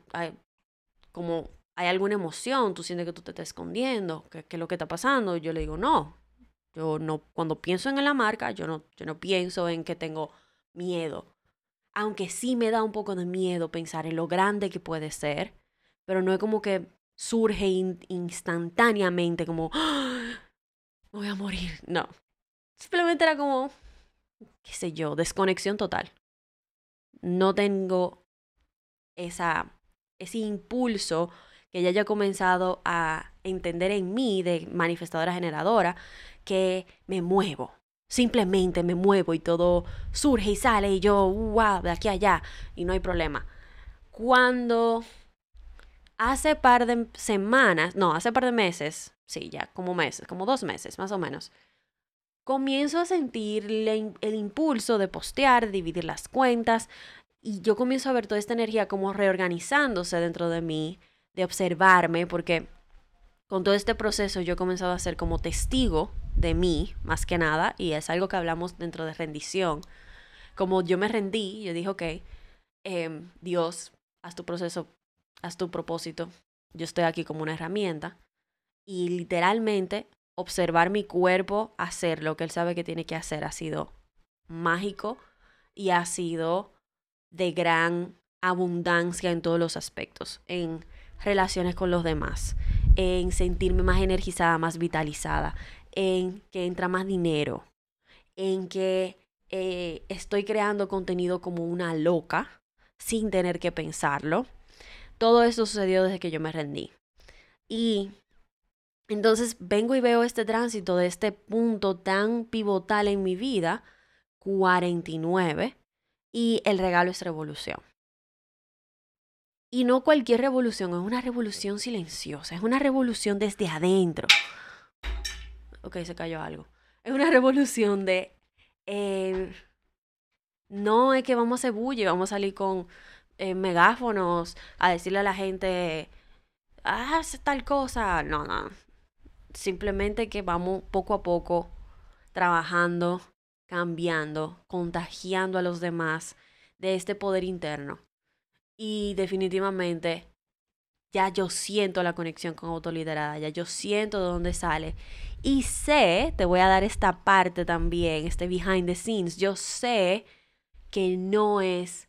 como 1.13 1.51
hay 1.77 1.89
alguna 1.89 2.15
emoción, 2.15 2.75
tú 2.75 2.83
sientes 2.83 3.07
que 3.07 3.13
tú 3.13 3.23
te 3.23 3.31
estás 3.31 3.49
escondiendo, 3.49 4.27
¿qué, 4.31 4.45
es 4.49 4.59
lo 4.59 4.69
que 4.69 4.75
está 4.75 4.87
pasando? 4.87 5.37
Yo 5.37 5.53
le 5.53 5.61
digo, 5.61 5.77
no, 5.77 6.17
yo 6.75 6.99
no, 6.99 7.23
cuando 7.33 7.61
pienso 7.61 7.89
en 7.89 8.05
la 8.05 8.15
marca, 8.15 8.51
yo 8.51 8.67
no, 8.67 8.85
yo 8.97 9.07
no 9.07 9.19
pienso 9.19 9.69
en 9.69 9.85
que 9.85 9.97
tengo 9.97 10.31
miedo. 10.75 11.35
Aunque 11.93 12.29
sí 12.29 12.57
me 12.57 12.71
da 12.71 12.83
un 12.83 12.93
poco 12.93 13.15
de 13.15 13.27
miedo 13.27 13.71
pensar 13.71 14.07
en 14.07 14.17
lo 14.17 14.29
grande 14.29 14.71
que 14.71 14.81
puede 14.81 15.11
ser, 15.11 15.53
pero 16.07 16.23
no 16.23 16.33
es 16.33 16.39
como 16.39 16.63
que 16.63 16.87
surge 17.17 17.67
instantáneamente 18.09 19.45
como, 19.45 19.71
¡Ah! 19.75 20.49
voy 21.13 21.29
a 21.29 21.35
morir. 21.35 21.73
No. 21.87 22.09
Simplemente 22.79 23.25
era 23.25 23.37
como, 23.37 23.71
qué 24.63 24.73
sé 24.73 24.93
yo, 24.93 25.17
desconexión 25.17 25.77
total. 25.77 26.11
No 27.21 27.55
tengo 27.55 28.25
esa, 29.17 29.79
ese 30.19 30.39
impulso 30.39 31.31
que 31.71 31.83
ya 31.83 31.91
haya 31.91 32.05
comenzado 32.05 32.81
a 32.85 33.33
entender 33.45 33.91
en 33.91 34.15
mí 34.15 34.43
de 34.43 34.67
manifestadora 34.73 35.35
generadora, 35.35 35.97
que 36.45 36.87
me 37.07 37.23
muevo. 37.23 37.73
Simplemente 38.11 38.83
me 38.83 38.97
muevo 38.97 39.35
y 39.35 39.39
todo 39.39 39.85
surge 40.11 40.51
y 40.51 40.57
sale 40.57 40.91
y 40.91 40.99
yo, 40.99 41.29
wow, 41.29 41.81
de 41.81 41.93
aquí 41.93 42.09
a 42.09 42.13
allá 42.13 42.43
y 42.75 42.85
no 42.85 42.93
hay 42.93 42.99
problema. 42.99 43.47
Cuando 44.11 45.05
hace 46.19 46.57
par 46.57 46.87
de 46.87 47.07
semanas, 47.15 47.95
no, 47.95 48.13
hace 48.13 48.33
par 48.33 48.47
de 48.47 48.51
meses, 48.51 49.15
sí, 49.27 49.49
ya 49.49 49.71
como 49.75 49.95
meses, 49.95 50.27
como 50.27 50.45
dos 50.45 50.65
meses 50.65 50.99
más 50.99 51.13
o 51.13 51.19
menos, 51.19 51.53
comienzo 52.43 52.99
a 52.99 53.05
sentir 53.05 53.71
el 54.21 54.35
impulso 54.35 54.99
de 54.99 55.07
postear, 55.07 55.71
dividir 55.71 56.03
las 56.03 56.27
cuentas 56.27 56.89
y 57.41 57.61
yo 57.61 57.77
comienzo 57.77 58.11
a 58.11 58.13
ver 58.13 58.27
toda 58.27 58.41
esta 58.41 58.55
energía 58.55 58.89
como 58.89 59.13
reorganizándose 59.13 60.17
dentro 60.17 60.49
de 60.49 60.63
mí 60.63 60.99
de 61.35 61.45
observarme, 61.45 62.27
porque 62.27 62.67
con 63.47 63.63
todo 63.63 63.75
este 63.75 63.95
proceso 63.95 64.41
yo 64.41 64.55
he 64.55 64.57
comenzado 64.57 64.93
a 64.95 64.99
ser 64.99 65.17
como 65.17 65.39
testigo 65.39 66.11
de 66.35 66.55
mí, 66.55 66.95
más 67.03 67.27
que 67.27 67.39
nada, 67.39 67.75
y 67.79 67.93
es 67.93 68.11
algo 68.11 68.29
que 68.29 68.37
hablamos 68.37 68.79
dentro 68.79 69.05
de 69.05 69.15
rendición. 69.15 69.83
Como 70.55 70.83
yo 70.83 70.99
me 70.99 71.09
rendí, 71.09 71.63
yo 71.63 71.73
dije, 71.73 71.89
ok, 71.89 72.03
em, 72.85 73.31
Dios, 73.41 73.93
haz 74.25 74.35
tu 74.35 74.45
proceso, 74.45 74.89
haz 75.43 75.57
tu 75.57 75.71
propósito, 75.71 76.29
yo 76.73 76.85
estoy 76.85 77.05
aquí 77.05 77.25
como 77.25 77.43
una 77.43 77.55
herramienta, 77.55 78.19
y 78.87 79.09
literalmente 79.11 80.09
observar 80.37 80.91
mi 80.91 81.05
cuerpo 81.05 81.75
hacer 81.79 82.23
lo 82.23 82.37
que 82.37 82.45
él 82.45 82.51
sabe 82.51 82.75
que 82.75 82.85
tiene 82.85 83.05
que 83.05 83.15
hacer 83.15 83.45
ha 83.45 83.53
sido 83.53 83.93
mágico 84.49 85.19
y 85.75 85.91
ha 85.91 86.05
sido 86.07 86.73
de 87.31 87.53
gran 87.53 88.17
abundancia 88.43 89.31
en 89.31 89.43
todos 89.43 89.59
los 89.59 89.77
aspectos, 89.77 90.41
en 90.47 90.85
relaciones 91.23 91.75
con 91.75 91.91
los 91.91 92.03
demás, 92.03 92.57
en 92.97 93.33
sentirme 93.33 93.83
más 93.83 94.01
energizada, 94.01 94.59
más 94.59 94.79
vitalizada, 94.79 95.55
en 95.93 96.43
que 96.51 96.67
entra 96.67 96.89
más 96.89 97.07
dinero, 97.07 97.65
en 98.37 98.69
que 98.69 99.19
eh, 99.49 100.05
estoy 100.09 100.45
creando 100.45 100.89
contenido 100.89 101.41
como 101.41 101.65
una 101.65 101.95
loca, 101.95 102.63
sin 102.99 103.31
tener 103.31 103.59
que 103.59 103.73
pensarlo. 103.73 104.47
Todo 105.19 105.43
eso 105.43 105.67
sucedió 105.67 106.05
desde 106.05 106.21
que 106.21 106.31
yo 106.31 106.41
me 106.41 106.53
rendí. 106.53 106.93
Y 107.69 108.11
entonces 109.09 109.57
vengo 109.59 109.95
y 109.95 110.01
veo 110.01 110.23
este 110.23 110.45
tránsito 110.45 110.97
de 110.97 111.07
este 111.07 111.33
punto 111.33 111.97
tan 111.97 112.45
pivotal 112.45 113.09
en 113.09 113.23
mi 113.23 113.37
vida, 113.37 113.83
49, 114.39 115.77
y 116.33 116.63
el 116.65 116.79
regalo 116.79 117.11
es 117.11 117.23
revolución. 117.23 117.81
Y 119.73 119.85
no 119.85 120.03
cualquier 120.03 120.41
revolución, 120.41 120.91
es 120.91 120.97
una 120.97 121.21
revolución 121.21 121.79
silenciosa, 121.79 122.55
es 122.55 122.63
una 122.63 122.79
revolución 122.79 123.39
desde 123.39 123.69
adentro. 123.69 124.27
Ok, 125.83 125.99
se 126.05 126.15
cayó 126.15 126.41
algo. 126.41 126.67
Es 127.05 127.13
una 127.13 127.31
revolución 127.31 128.05
de... 128.05 128.37
Eh, 128.87 129.53
no 130.69 131.15
es 131.15 131.23
que 131.25 131.35
vamos 131.35 131.59
a 131.59 131.61
hacer 131.61 131.73
bulle, 131.73 132.07
vamos 132.07 132.31
a 132.31 132.37
salir 132.37 132.55
con 132.55 132.87
eh, 133.39 133.55
megáfonos 133.55 134.57
a 134.79 134.91
decirle 134.91 135.19
a 135.19 135.23
la 135.25 135.35
gente, 135.35 136.09
ah, 136.85 137.21
tal 137.43 137.65
cosa. 137.65 138.23
No, 138.23 138.45
no. 138.45 138.71
Simplemente 139.55 140.29
que 140.29 140.43
vamos 140.43 140.83
poco 140.91 141.15
a 141.15 141.23
poco 141.23 141.71
trabajando, 142.33 143.21
cambiando, 143.67 144.63
contagiando 144.69 145.59
a 145.59 145.63
los 145.63 145.81
demás 145.81 146.37
de 146.79 146.95
este 146.95 147.15
poder 147.15 147.45
interno. 147.45 147.99
Y 148.77 149.15
definitivamente 149.15 150.30
ya 151.13 151.29
yo 151.29 151.51
siento 151.51 152.03
la 152.03 152.15
conexión 152.15 152.55
con 152.55 152.71
autoliderada, 152.71 153.39
ya 153.39 153.49
yo 153.49 153.67
siento 153.67 154.19
de 154.19 154.25
dónde 154.25 154.53
sale. 154.55 154.95
Y 155.43 155.63
sé, 155.63 156.35
te 156.37 156.45
voy 156.45 156.61
a 156.61 156.69
dar 156.69 156.85
esta 156.85 157.25
parte 157.25 157.65
también, 157.65 158.27
este 158.27 158.47
behind 158.47 158.87
the 158.87 158.95
scenes, 158.95 159.37
yo 159.37 159.57
sé 159.57 160.25
que 160.91 161.17
no 161.17 161.61
es 161.61 162.09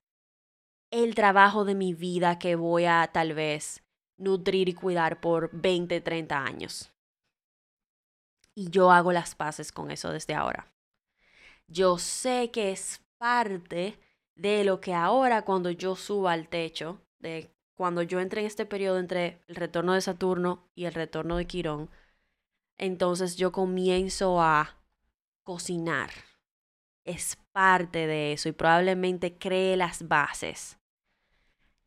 el 0.91 1.15
trabajo 1.15 1.65
de 1.65 1.75
mi 1.75 1.93
vida 1.93 2.37
que 2.37 2.55
voy 2.55 2.85
a 2.85 3.09
tal 3.13 3.33
vez 3.33 3.83
nutrir 4.17 4.69
y 4.69 4.73
cuidar 4.73 5.21
por 5.21 5.49
20, 5.53 6.01
30 6.01 6.43
años. 6.43 6.91
Y 8.53 8.69
yo 8.69 8.91
hago 8.91 9.13
las 9.13 9.33
paces 9.33 9.71
con 9.71 9.91
eso 9.91 10.11
desde 10.11 10.33
ahora. 10.33 10.71
Yo 11.67 11.97
sé 11.97 12.51
que 12.51 12.71
es 12.71 13.01
parte 13.17 13.97
de 14.35 14.63
lo 14.65 14.81
que 14.81 14.93
ahora 14.93 15.43
cuando 15.43 15.71
yo 15.71 15.95
suba 15.95 16.33
al 16.33 16.49
techo, 16.49 16.99
de 17.19 17.49
cuando 17.81 18.03
yo 18.03 18.19
entre 18.19 18.41
en 18.41 18.45
este 18.45 18.67
periodo 18.67 18.99
entre 18.99 19.41
el 19.47 19.55
retorno 19.55 19.93
de 19.93 20.01
Saturno 20.01 20.69
y 20.75 20.85
el 20.85 20.93
retorno 20.93 21.37
de 21.37 21.47
Quirón, 21.47 21.89
entonces 22.77 23.37
yo 23.37 23.51
comienzo 23.51 24.39
a 24.39 24.77
cocinar. 25.41 26.11
Es 27.05 27.39
parte 27.51 28.05
de 28.05 28.33
eso 28.33 28.49
y 28.49 28.51
probablemente 28.51 29.35
cree 29.35 29.77
las 29.77 30.07
bases 30.07 30.77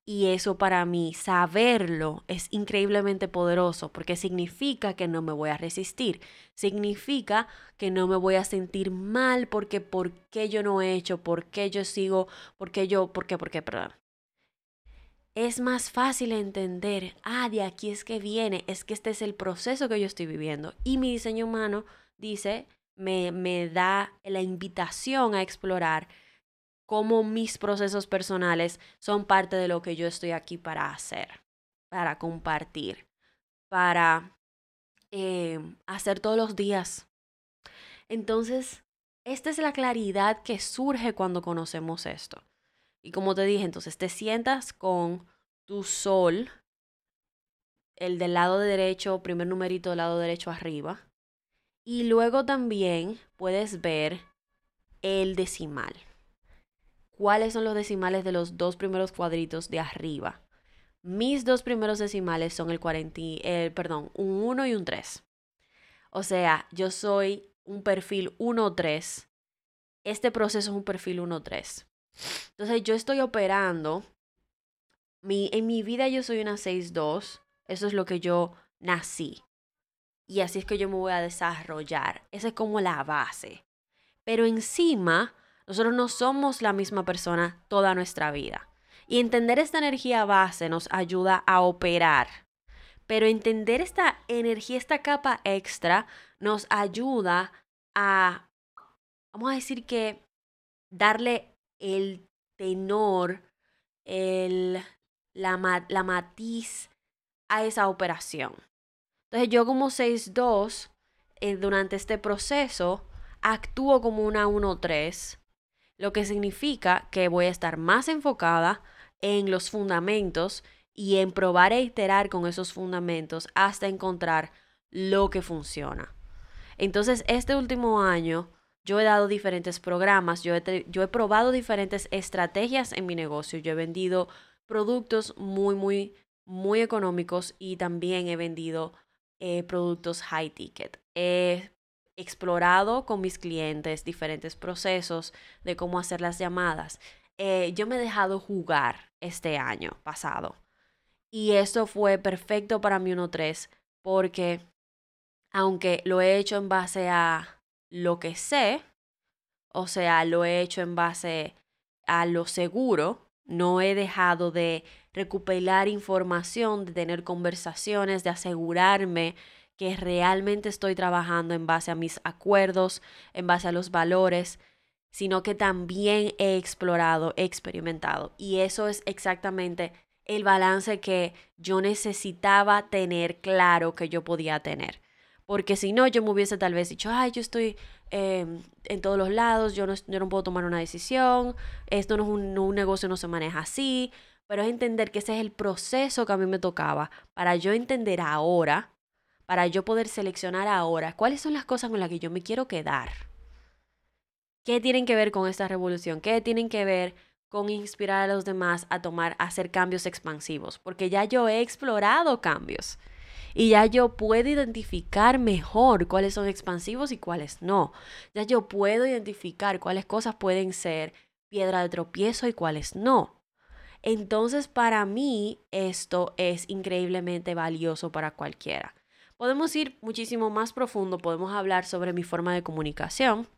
y 0.04 0.26
eso 0.26 0.58
para 0.58 0.84
mí, 0.84 1.14
saberlo, 1.14 2.24
es 2.26 2.48
increíblemente 2.50 3.28
poderoso 3.28 3.92
porque 3.92 4.16
significa 4.16 4.94
que 4.94 5.06
no 5.06 5.22
me 5.22 5.32
voy 5.32 5.50
a 5.50 5.58
resistir. 5.58 6.20
Significa 6.54 7.46
que 7.76 7.92
no 7.92 8.08
me 8.08 8.16
voy 8.16 8.34
a 8.34 8.44
sentir 8.44 8.90
mal 8.90 9.46
porque 9.46 9.80
por 9.80 10.10
qué 10.30 10.48
yo 10.48 10.64
no 10.64 10.82
he 10.82 10.94
hecho, 10.94 11.22
por 11.22 11.44
qué 11.46 11.70
yo 11.70 11.84
sigo, 11.84 12.26
por 12.58 12.72
qué 12.72 12.88
yo, 12.88 13.12
por 13.12 13.26
qué, 13.28 13.38
por 13.38 13.50
qué, 13.50 13.62
perdón. 13.62 13.92
Es 15.34 15.58
más 15.58 15.90
fácil 15.90 16.30
entender, 16.30 17.16
ah, 17.24 17.48
de 17.48 17.62
aquí 17.62 17.90
es 17.90 18.04
que 18.04 18.20
viene, 18.20 18.64
es 18.68 18.84
que 18.84 18.94
este 18.94 19.10
es 19.10 19.20
el 19.20 19.34
proceso 19.34 19.88
que 19.88 19.98
yo 19.98 20.06
estoy 20.06 20.26
viviendo. 20.26 20.74
Y 20.84 20.96
mi 20.96 21.10
diseño 21.10 21.46
humano 21.46 21.84
dice, 22.18 22.68
me, 22.94 23.32
me 23.32 23.68
da 23.68 24.12
la 24.22 24.42
invitación 24.42 25.34
a 25.34 25.42
explorar 25.42 26.06
cómo 26.86 27.24
mis 27.24 27.58
procesos 27.58 28.06
personales 28.06 28.78
son 29.00 29.24
parte 29.24 29.56
de 29.56 29.66
lo 29.66 29.82
que 29.82 29.96
yo 29.96 30.06
estoy 30.06 30.30
aquí 30.30 30.56
para 30.56 30.90
hacer, 30.90 31.40
para 31.88 32.18
compartir, 32.18 33.08
para 33.68 34.36
eh, 35.10 35.58
hacer 35.86 36.20
todos 36.20 36.36
los 36.36 36.54
días. 36.54 37.08
Entonces, 38.08 38.84
esta 39.24 39.50
es 39.50 39.58
la 39.58 39.72
claridad 39.72 40.42
que 40.42 40.60
surge 40.60 41.14
cuando 41.14 41.42
conocemos 41.42 42.06
esto. 42.06 42.42
Y 43.04 43.12
como 43.12 43.34
te 43.34 43.44
dije, 43.44 43.64
entonces 43.64 43.98
te 43.98 44.08
sientas 44.08 44.72
con 44.72 45.26
tu 45.66 45.84
sol, 45.84 46.48
el 47.96 48.18
del 48.18 48.32
lado 48.32 48.58
derecho, 48.58 49.22
primer 49.22 49.46
numerito 49.46 49.90
del 49.90 49.98
lado 49.98 50.18
derecho 50.18 50.50
arriba. 50.50 51.06
Y 51.84 52.04
luego 52.04 52.46
también 52.46 53.20
puedes 53.36 53.82
ver 53.82 54.22
el 55.02 55.36
decimal 55.36 55.92
cuáles 57.10 57.52
son 57.52 57.64
los 57.64 57.74
decimales 57.74 58.24
de 58.24 58.32
los 58.32 58.56
dos 58.56 58.76
primeros 58.76 59.12
cuadritos 59.12 59.68
de 59.68 59.80
arriba. 59.80 60.40
Mis 61.02 61.44
dos 61.44 61.62
primeros 61.62 61.98
decimales 61.98 62.54
son 62.54 62.70
el 62.70 62.80
40, 62.80 63.20
el, 63.42 63.70
perdón, 63.74 64.12
un 64.14 64.42
1 64.42 64.66
y 64.66 64.74
un 64.74 64.86
3. 64.86 65.22
O 66.10 66.22
sea, 66.22 66.66
yo 66.72 66.90
soy 66.90 67.52
un 67.64 67.82
perfil 67.82 68.34
1-3. 68.38 69.28
Este 70.04 70.30
proceso 70.30 70.70
es 70.70 70.74
un 70.74 70.84
perfil 70.84 71.20
1-3. 71.20 71.86
Entonces 72.50 72.82
yo 72.82 72.94
estoy 72.94 73.20
operando. 73.20 74.04
Mi, 75.20 75.50
en 75.52 75.66
mi 75.66 75.82
vida 75.82 76.08
yo 76.08 76.22
soy 76.22 76.40
una 76.40 76.54
6-2. 76.54 77.40
Eso 77.66 77.86
es 77.86 77.92
lo 77.92 78.04
que 78.04 78.20
yo 78.20 78.54
nací. 78.78 79.42
Y 80.26 80.40
así 80.40 80.58
es 80.58 80.64
que 80.64 80.78
yo 80.78 80.88
me 80.88 80.96
voy 80.96 81.12
a 81.12 81.20
desarrollar. 81.20 82.22
Esa 82.30 82.48
es 82.48 82.54
como 82.54 82.80
la 82.80 83.02
base. 83.04 83.64
Pero 84.24 84.46
encima 84.46 85.34
nosotros 85.66 85.94
no 85.94 86.08
somos 86.08 86.62
la 86.62 86.72
misma 86.72 87.04
persona 87.04 87.62
toda 87.68 87.94
nuestra 87.94 88.30
vida. 88.30 88.68
Y 89.06 89.20
entender 89.20 89.58
esta 89.58 89.78
energía 89.78 90.24
base 90.24 90.68
nos 90.68 90.88
ayuda 90.90 91.44
a 91.46 91.60
operar. 91.60 92.28
Pero 93.06 93.26
entender 93.26 93.80
esta 93.80 94.18
energía, 94.28 94.78
esta 94.78 95.02
capa 95.02 95.40
extra, 95.44 96.06
nos 96.38 96.66
ayuda 96.70 97.52
a, 97.94 98.48
vamos 99.32 99.52
a 99.52 99.54
decir 99.54 99.84
que, 99.84 100.24
darle 100.90 101.53
el 101.78 102.28
tenor, 102.56 103.42
el, 104.04 104.82
la, 105.32 105.84
la 105.88 106.02
matiz 106.02 106.90
a 107.48 107.64
esa 107.64 107.88
operación. 107.88 108.54
Entonces 109.30 109.48
yo 109.50 109.66
como 109.66 109.90
6-2, 109.90 110.90
eh, 111.40 111.56
durante 111.56 111.96
este 111.96 112.18
proceso, 112.18 113.04
actúo 113.42 114.00
como 114.00 114.24
una 114.24 114.46
1-3 114.46 115.38
lo 115.96 116.12
que 116.12 116.24
significa 116.24 117.08
que 117.10 117.28
voy 117.28 117.46
a 117.46 117.50
estar 117.50 117.76
más 117.76 118.08
enfocada 118.08 118.82
en 119.20 119.50
los 119.50 119.70
fundamentos 119.70 120.64
y 120.92 121.16
en 121.16 121.32
probar 121.32 121.72
e 121.72 121.80
iterar 121.82 122.28
con 122.28 122.46
esos 122.46 122.72
fundamentos 122.72 123.48
hasta 123.54 123.86
encontrar 123.86 124.52
lo 124.90 125.30
que 125.30 125.42
funciona. 125.42 126.14
Entonces, 126.76 127.24
este 127.26 127.56
último 127.56 128.02
año 128.02 128.50
yo 128.84 129.00
he 129.00 129.04
dado 129.04 129.28
diferentes 129.28 129.80
programas, 129.80 130.42
yo 130.42 130.54
he, 130.54 130.84
yo 130.88 131.02
he 131.02 131.08
probado 131.08 131.52
diferentes 131.52 132.08
estrategias 132.10 132.92
en 132.92 133.06
mi 133.06 133.14
negocio, 133.14 133.58
yo 133.58 133.72
he 133.72 133.74
vendido 133.74 134.28
productos 134.66 135.34
muy, 135.36 135.74
muy, 135.74 136.14
muy 136.44 136.80
económicos 136.80 137.54
y 137.58 137.76
también 137.76 138.28
he 138.28 138.36
vendido 138.36 138.92
eh, 139.40 139.62
productos 139.64 140.22
high 140.22 140.50
ticket 140.50 141.00
explorado 142.16 143.06
con 143.06 143.20
mis 143.20 143.38
clientes 143.38 144.04
diferentes 144.04 144.56
procesos 144.56 145.32
de 145.62 145.76
cómo 145.76 145.98
hacer 145.98 146.20
las 146.20 146.38
llamadas. 146.38 147.00
Eh, 147.38 147.72
yo 147.74 147.86
me 147.86 147.96
he 147.96 147.98
dejado 147.98 148.38
jugar 148.38 149.12
este 149.20 149.58
año 149.58 149.96
pasado. 150.02 150.56
Y 151.30 151.52
eso 151.52 151.86
fue 151.86 152.18
perfecto 152.18 152.80
para 152.80 152.98
mi 152.98 153.10
1.3 153.10 153.68
porque 154.02 154.60
aunque 155.50 156.02
lo 156.04 156.20
he 156.20 156.36
hecho 156.36 156.56
en 156.56 156.68
base 156.68 157.08
a 157.08 157.60
lo 157.94 158.18
que 158.18 158.34
sé, 158.34 158.82
o 159.72 159.86
sea, 159.86 160.24
lo 160.24 160.44
he 160.44 160.60
hecho 160.62 160.80
en 160.80 160.96
base 160.96 161.54
a 162.08 162.26
lo 162.26 162.44
seguro, 162.44 163.30
no 163.44 163.80
he 163.80 163.94
dejado 163.94 164.50
de 164.50 164.82
recuperar 165.12 165.86
información, 165.86 166.86
de 166.86 166.92
tener 166.92 167.22
conversaciones, 167.22 168.24
de 168.24 168.30
asegurarme 168.30 169.36
que 169.76 169.94
realmente 169.94 170.68
estoy 170.68 170.96
trabajando 170.96 171.54
en 171.54 171.68
base 171.68 171.92
a 171.92 171.94
mis 171.94 172.20
acuerdos, 172.24 173.00
en 173.32 173.46
base 173.46 173.68
a 173.68 173.72
los 173.72 173.92
valores, 173.92 174.58
sino 175.12 175.44
que 175.44 175.54
también 175.54 176.34
he 176.38 176.56
explorado, 176.56 177.32
he 177.36 177.44
experimentado. 177.44 178.34
Y 178.38 178.58
eso 178.58 178.88
es 178.88 179.04
exactamente 179.06 179.92
el 180.24 180.42
balance 180.42 180.98
que 180.98 181.32
yo 181.58 181.80
necesitaba 181.80 182.90
tener 182.90 183.40
claro 183.40 183.94
que 183.94 184.08
yo 184.08 184.24
podía 184.24 184.58
tener. 184.64 185.03
Porque 185.46 185.76
si 185.76 185.92
no, 185.92 186.06
yo 186.06 186.22
me 186.22 186.30
hubiese 186.30 186.56
tal 186.58 186.74
vez 186.74 186.88
dicho, 186.88 187.10
ay, 187.12 187.30
yo 187.30 187.40
estoy 187.40 187.76
em, 188.10 188.62
en 188.84 189.00
todos 189.00 189.18
los 189.18 189.30
lados, 189.30 189.74
yo 189.74 189.86
no, 189.86 189.94
yo 189.94 190.18
no, 190.18 190.28
puedo 190.28 190.42
tomar 190.42 190.64
una 190.64 190.78
decisión, 190.78 191.54
esto 191.88 192.16
no 192.16 192.24
es 192.24 192.28
un, 192.30 192.58
un 192.58 192.74
negocio, 192.74 193.08
no 193.08 193.16
se 193.16 193.28
maneja 193.28 193.60
así. 193.60 194.12
Pero 194.46 194.62
es 194.62 194.68
entender 194.68 195.10
que 195.10 195.20
ese 195.20 195.34
es 195.34 195.40
el 195.40 195.50
proceso 195.52 196.26
que 196.26 196.32
a 196.32 196.36
mí 196.36 196.46
me 196.46 196.58
tocaba 196.58 197.10
para 197.34 197.56
yo 197.56 197.72
entender 197.72 198.20
ahora 198.20 198.90
para 199.46 199.66
yo 199.66 199.84
poder 199.84 200.08
seleccionar 200.08 200.68
ahora 200.68 201.14
cuáles 201.16 201.40
son 201.42 201.52
las 201.52 201.64
cosas 201.66 201.90
con 201.90 202.00
las 202.00 202.08
que 202.08 202.18
yo 202.18 202.30
me 202.30 202.42
quiero 202.42 202.66
quedar 202.66 203.10
¿Qué 204.64 204.80
tienen 204.80 205.04
que 205.04 205.14
ver 205.14 205.30
con 205.30 205.46
esta 205.46 205.68
revolución? 205.68 206.22
¿Qué 206.22 206.40
tienen 206.40 206.70
que 206.70 206.86
ver 206.86 207.14
con 207.50 207.68
inspirar 207.68 208.22
a 208.22 208.34
los 208.34 208.46
demás 208.46 208.86
a 208.88 209.02
tomar, 209.02 209.36
a 209.38 209.44
hacer 209.44 209.70
cambios 209.70 210.06
expansivos? 210.06 210.78
Porque 210.78 211.10
ya 211.10 211.24
yo 211.24 211.48
he 211.48 211.60
explorado 211.60 212.40
cambios 212.40 212.98
y 213.54 213.70
ya 213.70 213.86
yo 213.86 214.16
puedo 214.16 214.48
identificar 214.48 215.38
mejor 215.38 216.08
cuáles 216.08 216.34
son 216.34 216.48
expansivos 216.48 217.12
y 217.12 217.18
cuáles 217.18 217.62
no. 217.62 217.92
Ya 218.34 218.42
yo 218.42 218.68
puedo 218.68 219.06
identificar 219.06 219.78
cuáles 219.78 220.04
cosas 220.04 220.34
pueden 220.34 220.72
ser 220.72 221.14
piedra 221.48 221.82
de 221.82 221.88
tropiezo 221.88 222.48
y 222.48 222.52
cuáles 222.52 222.96
no. 222.96 223.40
Entonces, 224.02 224.68
para 224.68 225.06
mí, 225.06 225.60
esto 225.70 226.34
es 226.36 226.64
increíblemente 226.68 227.54
valioso 227.54 228.12
para 228.12 228.32
cualquiera. 228.32 228.94
Podemos 229.36 229.74
ir 229.76 229.98
muchísimo 230.02 230.50
más 230.50 230.72
profundo, 230.72 231.18
podemos 231.18 231.52
hablar 231.54 231.86
sobre 231.86 232.12
mi 232.12 232.22
forma 232.22 232.52
de 232.54 232.62
comunicación, 232.62 233.48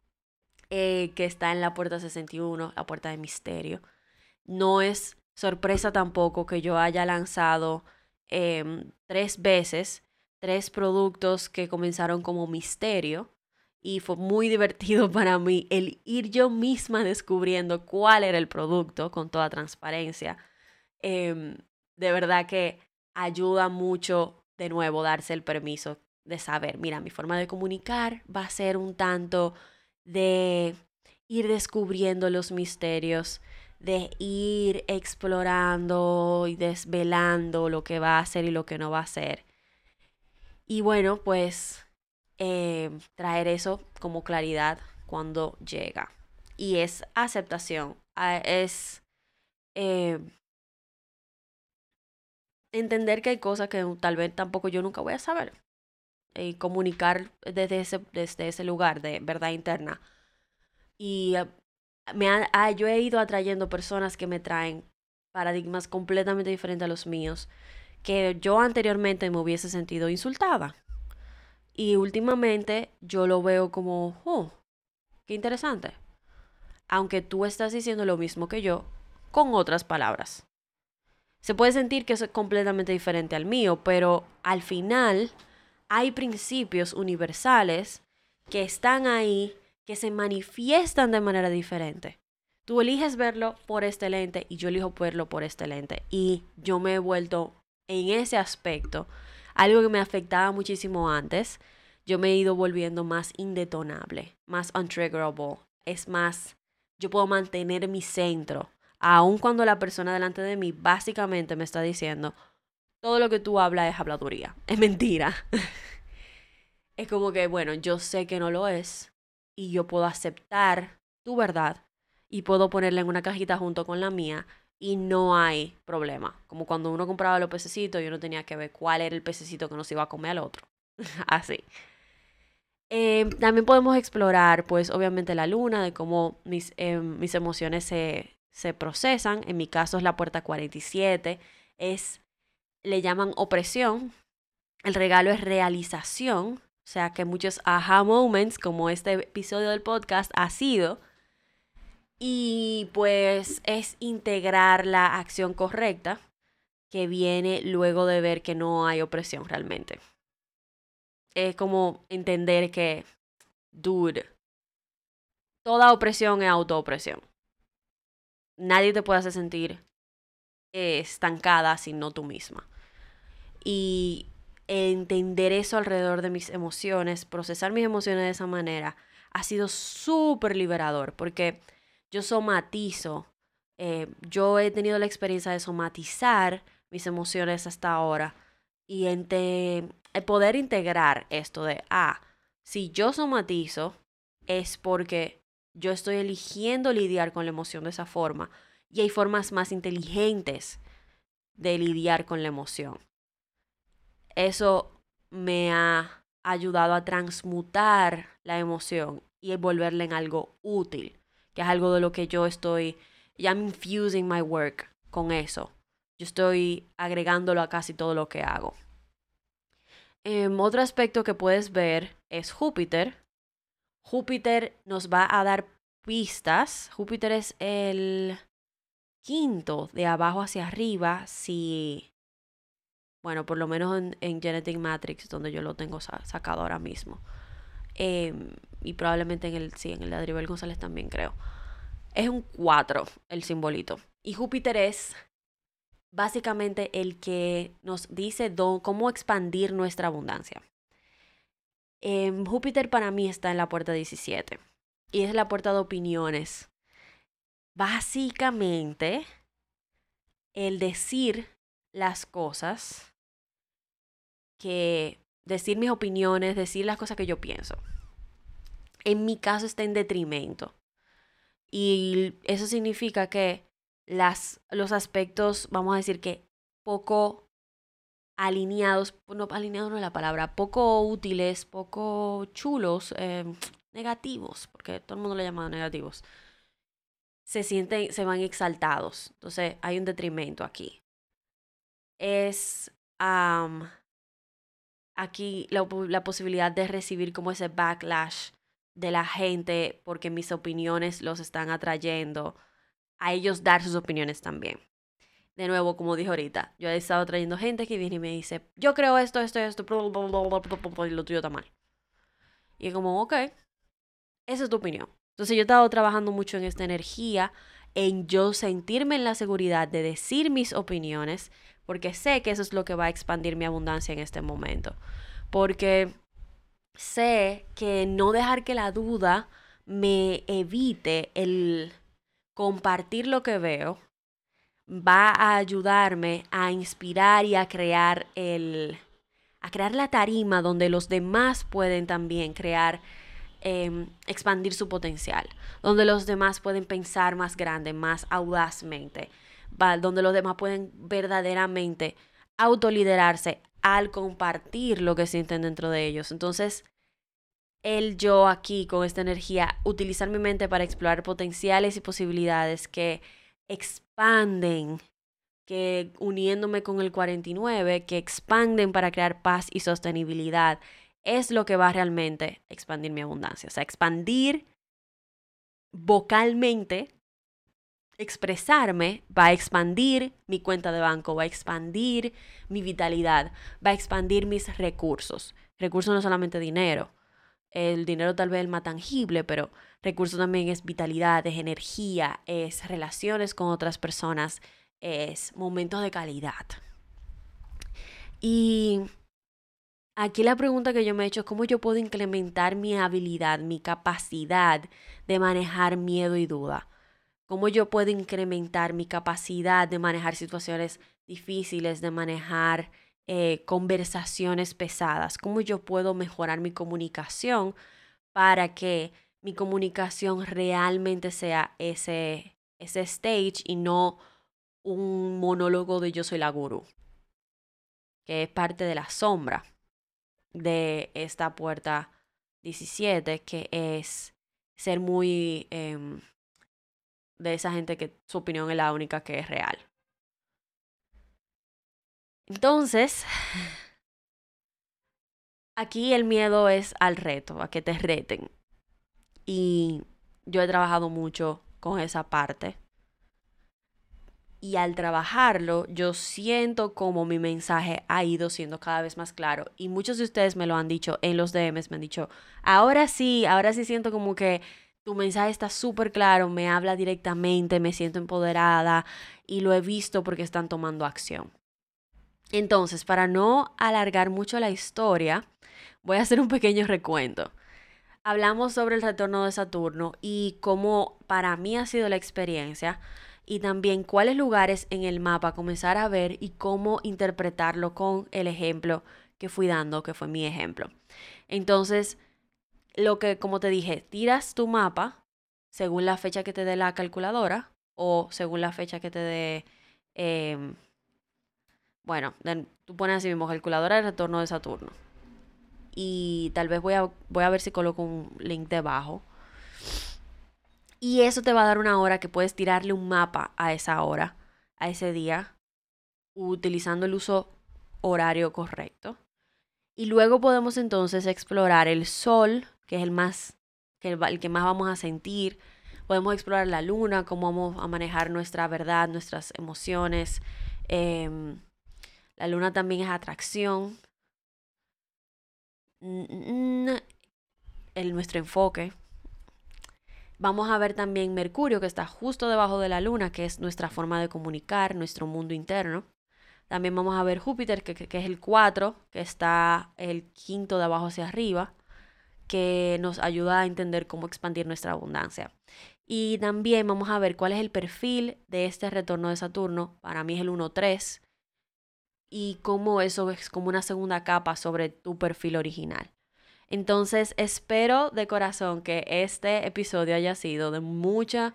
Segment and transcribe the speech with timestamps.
[0.70, 3.82] eh, que está en la puerta 61, la puerta de misterio.
[4.44, 7.84] No es sorpresa tampoco que yo haya lanzado
[8.29, 10.03] em, tres veces
[10.39, 13.31] tres productos que comenzaron como misterio
[13.81, 19.11] y fue muy divertido para mí el ir yo misma descubriendo cuál era el producto
[19.11, 20.37] con toda transparencia.
[21.01, 21.57] Em,
[21.97, 22.81] de verdad que
[23.14, 28.43] ayuda mucho de nuevo darse el permiso de saber, mira, mi forma de comunicar va
[28.43, 29.55] a ser un tanto
[30.05, 30.74] de
[31.29, 33.41] ir descubriendo los misterios,
[33.79, 39.01] de ir explorando y desvelando lo que va a ser y lo que no va
[39.01, 39.45] a ser.
[40.66, 41.87] Y bueno, pues
[42.39, 46.11] eh, traer eso como claridad cuando llega.
[46.57, 47.97] Y es aceptación,
[48.45, 49.03] es
[49.74, 50.18] eh,
[52.72, 55.53] entender que hay cosas que tal vez tampoco yo nunca voy a saber.
[56.35, 60.01] Y comunicar desde ese, desde ese lugar de verdad interna.
[60.99, 61.37] Y
[62.14, 64.84] me ah, yo he ido atrayendo personas que me traen
[65.32, 67.48] paradigmas completamente diferentes a los míos,
[68.02, 70.76] que yo anteriormente me hubiese sentido insultada.
[71.74, 74.50] Y últimamente yo lo veo como, oh,
[75.26, 75.92] qué interesante.
[76.88, 78.84] Aunque tú estás diciendo lo mismo que yo,
[79.30, 80.46] con otras palabras.
[81.42, 85.30] Se puede sentir que es completamente diferente al mío, pero al final
[85.88, 88.02] hay principios universales
[88.48, 89.54] que están ahí,
[89.87, 92.18] que se manifiestan de manera diferente.
[92.66, 96.03] Tú eliges verlo por este lente y yo elijo verlo por este lente.
[96.11, 97.55] Y yo me he vuelto
[97.89, 99.07] en ese aspecto
[99.55, 101.61] algo que me afectaba muchísimo antes.
[102.05, 105.59] Yo me he ido volviendo más indetonable, más untriggerable.
[105.84, 106.57] Es más,
[106.99, 108.68] yo puedo mantener mi centro
[108.99, 112.34] aun cuando la persona delante de mí básicamente me está diciendo,
[113.01, 115.34] todo lo que tú hablas es habladuría, es mentira.
[116.97, 119.12] es como que, bueno, yo sé que no lo es
[119.57, 121.84] y yo puedo aceptar tu verdad
[122.28, 124.46] y puedo ponerla en una cajita junto con la mía
[124.78, 126.38] y no hay problema.
[126.46, 129.68] Como cuando uno compraba los pececitos y uno tenía que ver cuál era el pececito
[129.68, 130.66] que nos iba a comer al otro.
[131.26, 131.64] Así.
[132.88, 138.36] Em, también podemos explorar, pues, obviamente la luna, de cómo mis, em, mis emociones se,
[138.52, 139.40] se procesan.
[139.48, 141.40] En mi caso es la puerta 47.
[141.78, 142.20] Es,
[142.84, 144.12] le llaman opresión.
[144.84, 146.61] El regalo es realización.
[146.87, 151.01] O sea que muchos aha moments, como este episodio del podcast, ha sido.
[152.18, 156.20] Y pues es integrar la acción correcta
[156.91, 159.99] que viene luego de ver que no hay opresión realmente.
[161.34, 163.05] Es como entender que,
[163.70, 164.24] dude,
[165.62, 167.20] toda opresión es autoopresión
[168.57, 169.84] nadie te puede hacer sentir
[170.72, 172.68] estancada sino tú misma.
[173.64, 174.26] Y
[174.68, 178.96] entender eso alrededor de mis emociones, procesar mis emociones de esa manera,
[179.30, 181.60] ha sido súper liberador porque
[182.10, 183.26] yo somatizo,
[183.78, 188.34] eh, yo he tenido la experiencia de somatizar mis emociones hasta ahora
[188.86, 189.26] y el
[190.24, 192.20] poder integrar esto de, ah,
[192.62, 193.94] si yo somatizo
[194.46, 195.42] es porque
[195.74, 198.50] yo estoy eligiendo lidiar con la emoción de esa forma.
[198.88, 200.80] Y hay formas más inteligentes
[201.54, 202.98] de lidiar con la emoción.
[204.37, 204.93] Eso
[205.30, 211.18] me ha ayudado a transmutar la emoción y volverla en algo útil,
[211.55, 212.97] que es algo de lo que yo estoy,
[213.37, 215.72] ya I'm infusing my work con eso.
[216.18, 218.74] Yo estoy agregándolo a casi todo lo que hago.
[220.22, 223.26] Em, otro aspecto que puedes ver es Júpiter,
[224.07, 225.66] Júpiter nos va a dar
[226.03, 226.91] pistas.
[226.95, 228.39] Júpiter es el
[229.20, 232.12] quinto de abajo hacia arriba si,
[233.27, 237.20] bueno, por lo menos en, Genetic Matrix, donde yo lo tengo sacado ahora mismo.
[237.95, 241.35] Em, y probablemente en el, sí, en el de Adriel González también creo.
[242.14, 243.99] Es un 4 el simbolito.
[244.22, 245.16] Y Júpiter es
[246.12, 250.62] básicamente el que nos dice cómo expandir nuestra abundancia.
[252.03, 254.61] Em, Júpiter para mí está en la puerta 17
[255.11, 256.70] y es la puerta de opiniones.
[257.74, 259.27] Básicamente,
[260.55, 261.49] el decir
[261.91, 263.15] las cosas,
[264.59, 267.76] que decir mis opiniones, decir las cosas que yo pienso.
[269.04, 270.74] En mi caso está en detrimento
[271.70, 273.66] Y eso significa que
[274.07, 276.46] las, los aspectos, vamos a decir que
[276.84, 277.48] poco
[278.36, 283.44] alineados, no alineados no es la palabra, poco útiles, poco chulos, eh,
[283.92, 286.22] negativos, porque todo el mundo le llama negativos,
[287.44, 289.30] se sienten, se van exaltados.
[289.34, 291.02] Entonces hay un detrimento aquí.
[292.18, 292.90] Es
[295.16, 298.50] aquí la, la posibilidad de recibir como ese backlash
[298.94, 302.56] de la gente porque mis opiniones los están atrayendo,
[303.18, 304.80] a ellos dar sus opiniones también.
[305.56, 308.68] De nuevo, como dije ahorita, yo he estado trayendo gente que viene y me dice,
[308.76, 309.86] yo creo esto, esto, esto,
[311.06, 311.64] y lo tuyo está mal.
[312.78, 313.32] Y es como, ok,
[314.46, 315.08] esa es tu opinión.
[315.30, 317.52] Entonces yo he estado trabajando mucho en esta energía,
[317.94, 321.50] en yo sentirme en la seguridad de decir mis opiniones,
[321.87, 324.95] porque sé que eso es lo que va a expandir mi abundancia en este momento.
[325.51, 326.12] Porque
[326.95, 329.49] sé que no dejar que la duda
[329.84, 331.93] me evite el
[332.55, 333.99] compartir lo que veo
[334.89, 338.99] va a ayudarme a inspirar y a crear el
[339.61, 343.01] a crear la tarima donde los demás pueden también crear
[343.68, 345.49] Em, expandir su potencial,
[345.82, 349.28] donde los demás pueden pensar más grande, más audazmente,
[349.70, 352.16] donde los demás pueden verdaderamente
[352.58, 356.32] autoliderarse al compartir lo que sienten dentro de ellos.
[356.32, 356.84] Entonces,
[357.84, 363.22] el yo aquí con esta energía, utilizar mi mente para explorar potenciales y posibilidades que
[363.68, 364.98] expanden,
[365.66, 370.80] que uniéndome con el 49, que expanden para crear paz y sostenibilidad,
[371.24, 373.68] es lo que va realmente a expandir mi abundancia.
[373.68, 374.66] O sea, expandir
[375.92, 377.08] vocalmente,
[378.18, 382.32] expresarme, va a expandir mi cuenta de banco, va a expandir
[382.68, 383.52] mi vitalidad,
[383.84, 385.54] va a expandir mis recursos.
[385.78, 387.10] Recursos no solamente dinero.
[387.70, 389.70] El dinero tal vez es más tangible, pero
[390.02, 394.62] recursos también es vitalidad, es energía, es relaciones con otras personas,
[395.00, 396.66] es momentos de calidad.
[398.40, 399.02] Y
[400.18, 403.58] Aquí la pregunta que yo me he hecho es cómo yo puedo incrementar mi habilidad,
[403.58, 404.82] mi capacidad
[405.28, 406.88] de manejar miedo y duda.
[407.47, 412.90] Cómo yo puedo incrementar mi capacidad de manejar situaciones difíciles, de manejar
[413.28, 415.38] eh, conversaciones pesadas.
[415.38, 417.74] Cómo yo puedo mejorar mi comunicación
[418.32, 424.18] para que mi comunicación realmente sea ese, ese stage y no
[424.84, 426.84] un monólogo de yo soy la gurú,
[428.24, 429.64] que es parte de la sombra
[430.53, 432.11] de esta puerta
[432.62, 434.34] 17, que es
[434.76, 436.20] ser muy em,
[437.39, 439.78] de esa gente que su opinión es la única que es real.
[442.47, 443.24] Entonces,
[445.76, 448.51] aquí el miedo es al reto, a que te reten.
[449.45, 450.03] Y
[450.45, 452.76] yo he trabajado mucho con esa parte
[454.61, 459.66] y al trabajarlo yo siento como mi mensaje ha ido siendo cada vez más claro
[459.76, 462.28] y muchos de ustedes me lo han dicho en los DMs, me han dicho,
[462.62, 464.62] ahora sí, ahora sí siento como que
[465.07, 469.07] tu mensaje está súper claro, me habla directamente, me siento empoderada
[469.46, 471.52] y lo he visto porque están tomando acción.
[472.50, 475.46] Entonces, para no alargar mucho la historia,
[476.02, 477.52] voy a hacer un pequeño recuento.
[478.24, 482.98] Hablamos sobre el retorno de Saturno y cómo para mí ha sido la experiencia
[483.46, 488.48] y también cuáles lugares en el mapa comenzar a ver y cómo interpretarlo con el
[488.48, 489.04] ejemplo
[489.38, 490.90] que fui dando, que fue mi ejemplo.
[491.46, 492.18] Entonces,
[492.97, 495.24] lo que, como te dije, tiras tu mapa
[495.70, 499.64] según la fecha que te dé la calculadora o según la fecha que te dé,
[500.14, 500.74] em,
[502.03, 502.34] bueno,
[502.84, 504.90] tú pones así mismo calculadora de retorno de Saturno.
[505.94, 509.22] Y tal vez voy a, voy a ver si coloco un link debajo
[511.01, 514.03] y eso te va a dar una hora que puedes tirarle un mapa a esa
[514.03, 514.36] hora,
[514.76, 515.55] a ese día,
[516.34, 517.49] utilizando el uso
[518.01, 519.16] horario correcto.
[519.94, 523.57] Y luego podemos entonces explorar el sol, que es el más,
[524.01, 525.59] que el, que más vamos a sentir.
[526.07, 530.41] Podemos explorar la luna, cómo vamos a manejar nuestra verdad, nuestras emociones.
[530.89, 531.61] Em,
[532.37, 533.99] la luna también es atracción.
[537.95, 538.93] El, nuestro enfoque,
[540.39, 543.89] Vamos a ver también Mercurio, que está justo debajo de la Luna, que es nuestra
[543.89, 546.05] forma de comunicar, nuestro mundo interno.
[546.68, 551.07] También vamos a ver Júpiter, que, es el 4, que está el quinto de abajo
[551.07, 551.72] hacia arriba,
[552.47, 555.53] que nos ayuda a entender cómo expandir nuestra abundancia.
[556.07, 559.99] Y también vamos a ver cuál es el perfil de este retorno de Saturno.
[560.01, 561.20] Para mí es el 1-3.
[562.30, 566.12] Y cómo eso es como una segunda capa sobre tu perfil original.
[566.68, 571.55] Entonces espero de corazón que este episodio haya sido de mucha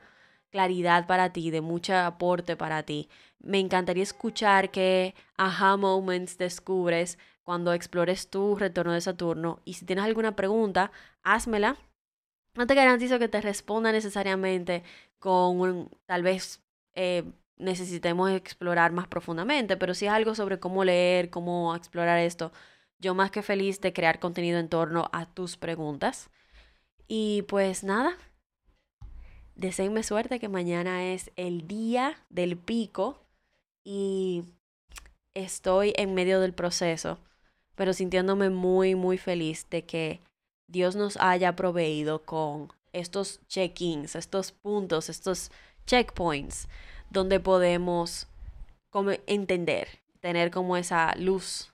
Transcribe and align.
claridad 0.49 1.07
para 1.07 1.33
ti, 1.33 1.51
de 1.51 1.61
mucho 1.61 1.95
aporte 1.95 2.55
para 2.55 2.83
ti. 2.83 3.09
Me 3.39 3.59
encantaría 3.59 4.03
escuchar 4.03 4.71
qué 4.71 5.15
aha 5.37 5.77
moments 5.77 6.37
descubres 6.37 7.17
cuando 7.43 7.73
explores 7.73 8.29
tu 8.29 8.55
retorno 8.55 8.93
de 8.93 9.01
Saturno. 9.01 9.59
Y 9.65 9.73
si 9.73 9.85
tienes 9.85 10.05
alguna 10.05 10.35
pregunta, 10.35 10.91
házmela. 11.23 11.77
No 12.55 12.67
te 12.67 12.75
garantizo 12.75 13.19
que 13.19 13.29
te 13.29 13.41
responda 13.41 13.91
necesariamente 13.91 14.83
con 15.19 15.59
un, 15.61 15.89
tal 16.05 16.23
vez 16.23 16.61
eh, 16.93 17.23
necesitemos 17.57 18.31
explorar 18.31 18.91
más 18.91 19.07
profundamente, 19.07 19.77
pero 19.77 19.93
si 19.93 20.05
es 20.07 20.11
algo 20.11 20.35
sobre 20.35 20.59
cómo 20.59 20.83
leer, 20.83 21.29
cómo 21.29 21.75
explorar 21.75 22.19
esto, 22.19 22.51
yo 22.99 23.15
más 23.15 23.31
que 23.31 23.41
feliz 23.41 23.79
de 23.81 23.93
crear 23.93 24.19
contenido 24.19 24.59
en 24.59 24.69
torno 24.69 25.09
a 25.13 25.25
tus 25.27 25.57
preguntas. 25.57 26.29
Y 27.07 27.43
pues 27.43 27.83
nada, 27.83 28.17
deseenme 29.55 30.03
suerte 30.03 30.39
que 30.39 30.49
mañana 30.49 31.05
es 31.11 31.31
el 31.35 31.67
día 31.67 32.17
del 32.29 32.57
pico 32.57 33.23
y 33.83 34.43
estoy 35.33 35.93
en 35.97 36.13
medio 36.13 36.39
del 36.39 36.53
proceso, 36.53 37.19
pero 37.81 37.93
sintiéndome 37.93 38.51
muy, 38.51 38.93
muy 38.93 39.17
feliz 39.17 39.67
de 39.71 39.85
que 39.85 40.21
Dios 40.67 40.95
nos 40.95 41.17
haya 41.17 41.55
proveído 41.55 42.21
con 42.23 42.71
estos 42.93 43.39
check-ins, 43.47 44.15
estos 44.15 44.51
puntos, 44.51 45.09
estos 45.09 45.49
checkpoints, 45.87 46.67
donde 47.09 47.39
podemos 47.39 48.27
entender, 49.25 49.87
tener 50.19 50.51
como 50.51 50.77
esa 50.77 51.15
luz 51.15 51.73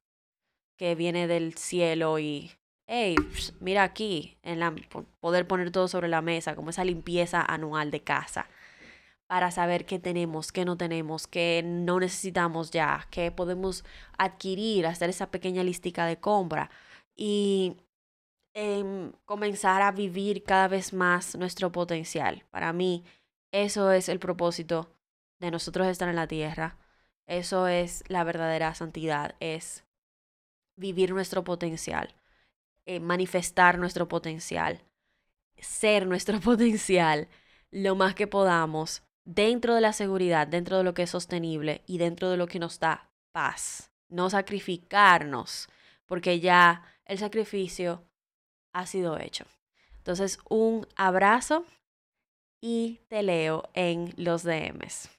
que 0.77 0.95
viene 0.95 1.27
del 1.27 1.55
cielo 1.55 2.19
y, 2.19 2.53
hey, 2.87 3.17
mira 3.59 3.83
aquí, 3.83 4.37
en 4.43 4.61
la, 4.61 4.73
poder 5.19 5.45
poner 5.45 5.71
todo 5.71 5.89
sobre 5.89 6.07
la 6.07 6.21
mesa, 6.21 6.55
como 6.55 6.69
esa 6.69 6.85
limpieza 6.85 7.41
anual 7.41 7.91
de 7.91 7.99
casa, 7.99 8.47
para 9.27 9.51
saber 9.51 9.85
qué 9.85 9.99
tenemos, 9.99 10.51
qué 10.51 10.65
no 10.65 10.77
tenemos, 10.77 11.27
qué 11.27 11.61
no 11.65 11.99
necesitamos 11.99 12.71
ya, 12.71 13.07
qué 13.11 13.31
podemos 13.31 13.83
adquirir, 14.17 14.87
hacer 14.87 15.09
esa 15.09 15.31
pequeña 15.31 15.63
listica 15.63 16.05
de 16.05 16.17
compra 16.19 16.69
y 17.15 17.77
em, 18.53 19.11
comenzar 19.25 19.81
a 19.81 19.91
vivir 19.91 20.43
cada 20.43 20.67
vez 20.69 20.93
más 20.93 21.35
nuestro 21.35 21.71
potencial. 21.71 22.45
Para 22.51 22.73
mí, 22.73 23.03
eso 23.51 23.91
es 23.91 24.09
el 24.09 24.19
propósito 24.19 24.89
de 25.39 25.51
nosotros 25.51 25.87
estar 25.87 26.09
en 26.09 26.15
la 26.15 26.27
tierra. 26.27 26.77
Eso 27.27 27.67
es 27.67 28.03
la 28.07 28.23
verdadera 28.23 28.73
santidad, 28.75 29.35
es 29.41 29.83
vivir 30.77 31.11
nuestro 31.11 31.43
potencial, 31.43 32.15
eh, 32.85 32.99
manifestar 33.01 33.77
nuestro 33.77 34.07
potencial, 34.07 34.81
ser 35.57 36.07
nuestro 36.07 36.39
potencial 36.41 37.27
lo 37.71 37.95
más 37.95 38.15
que 38.15 38.27
podamos 38.27 39.03
dentro 39.27 39.75
de 39.75 39.81
la 39.81 39.91
seguridad, 39.91 40.47
dentro 40.47 40.77
de 40.77 40.83
lo 40.85 40.93
que 40.93 41.03
es 41.03 41.09
sostenible 41.09 41.83
y 41.85 41.97
dentro 41.97 42.29
de 42.29 42.37
lo 42.37 42.47
que 42.47 42.59
nos 42.59 42.79
da 42.79 43.09
paz. 43.33 43.91
No 44.07 44.29
sacrificarnos, 44.29 45.67
porque 46.05 46.39
ya 46.39 46.83
el 47.05 47.17
sacrificio 47.17 48.05
ha 48.71 48.85
sido 48.85 49.19
hecho. 49.19 49.45
Entonces, 49.97 50.39
un 50.49 50.87
abrazo 50.95 51.65
y 52.61 53.01
te 53.09 53.21
leo 53.21 53.69
en 53.73 54.13
los 54.15 54.43
DMs. 54.43 55.09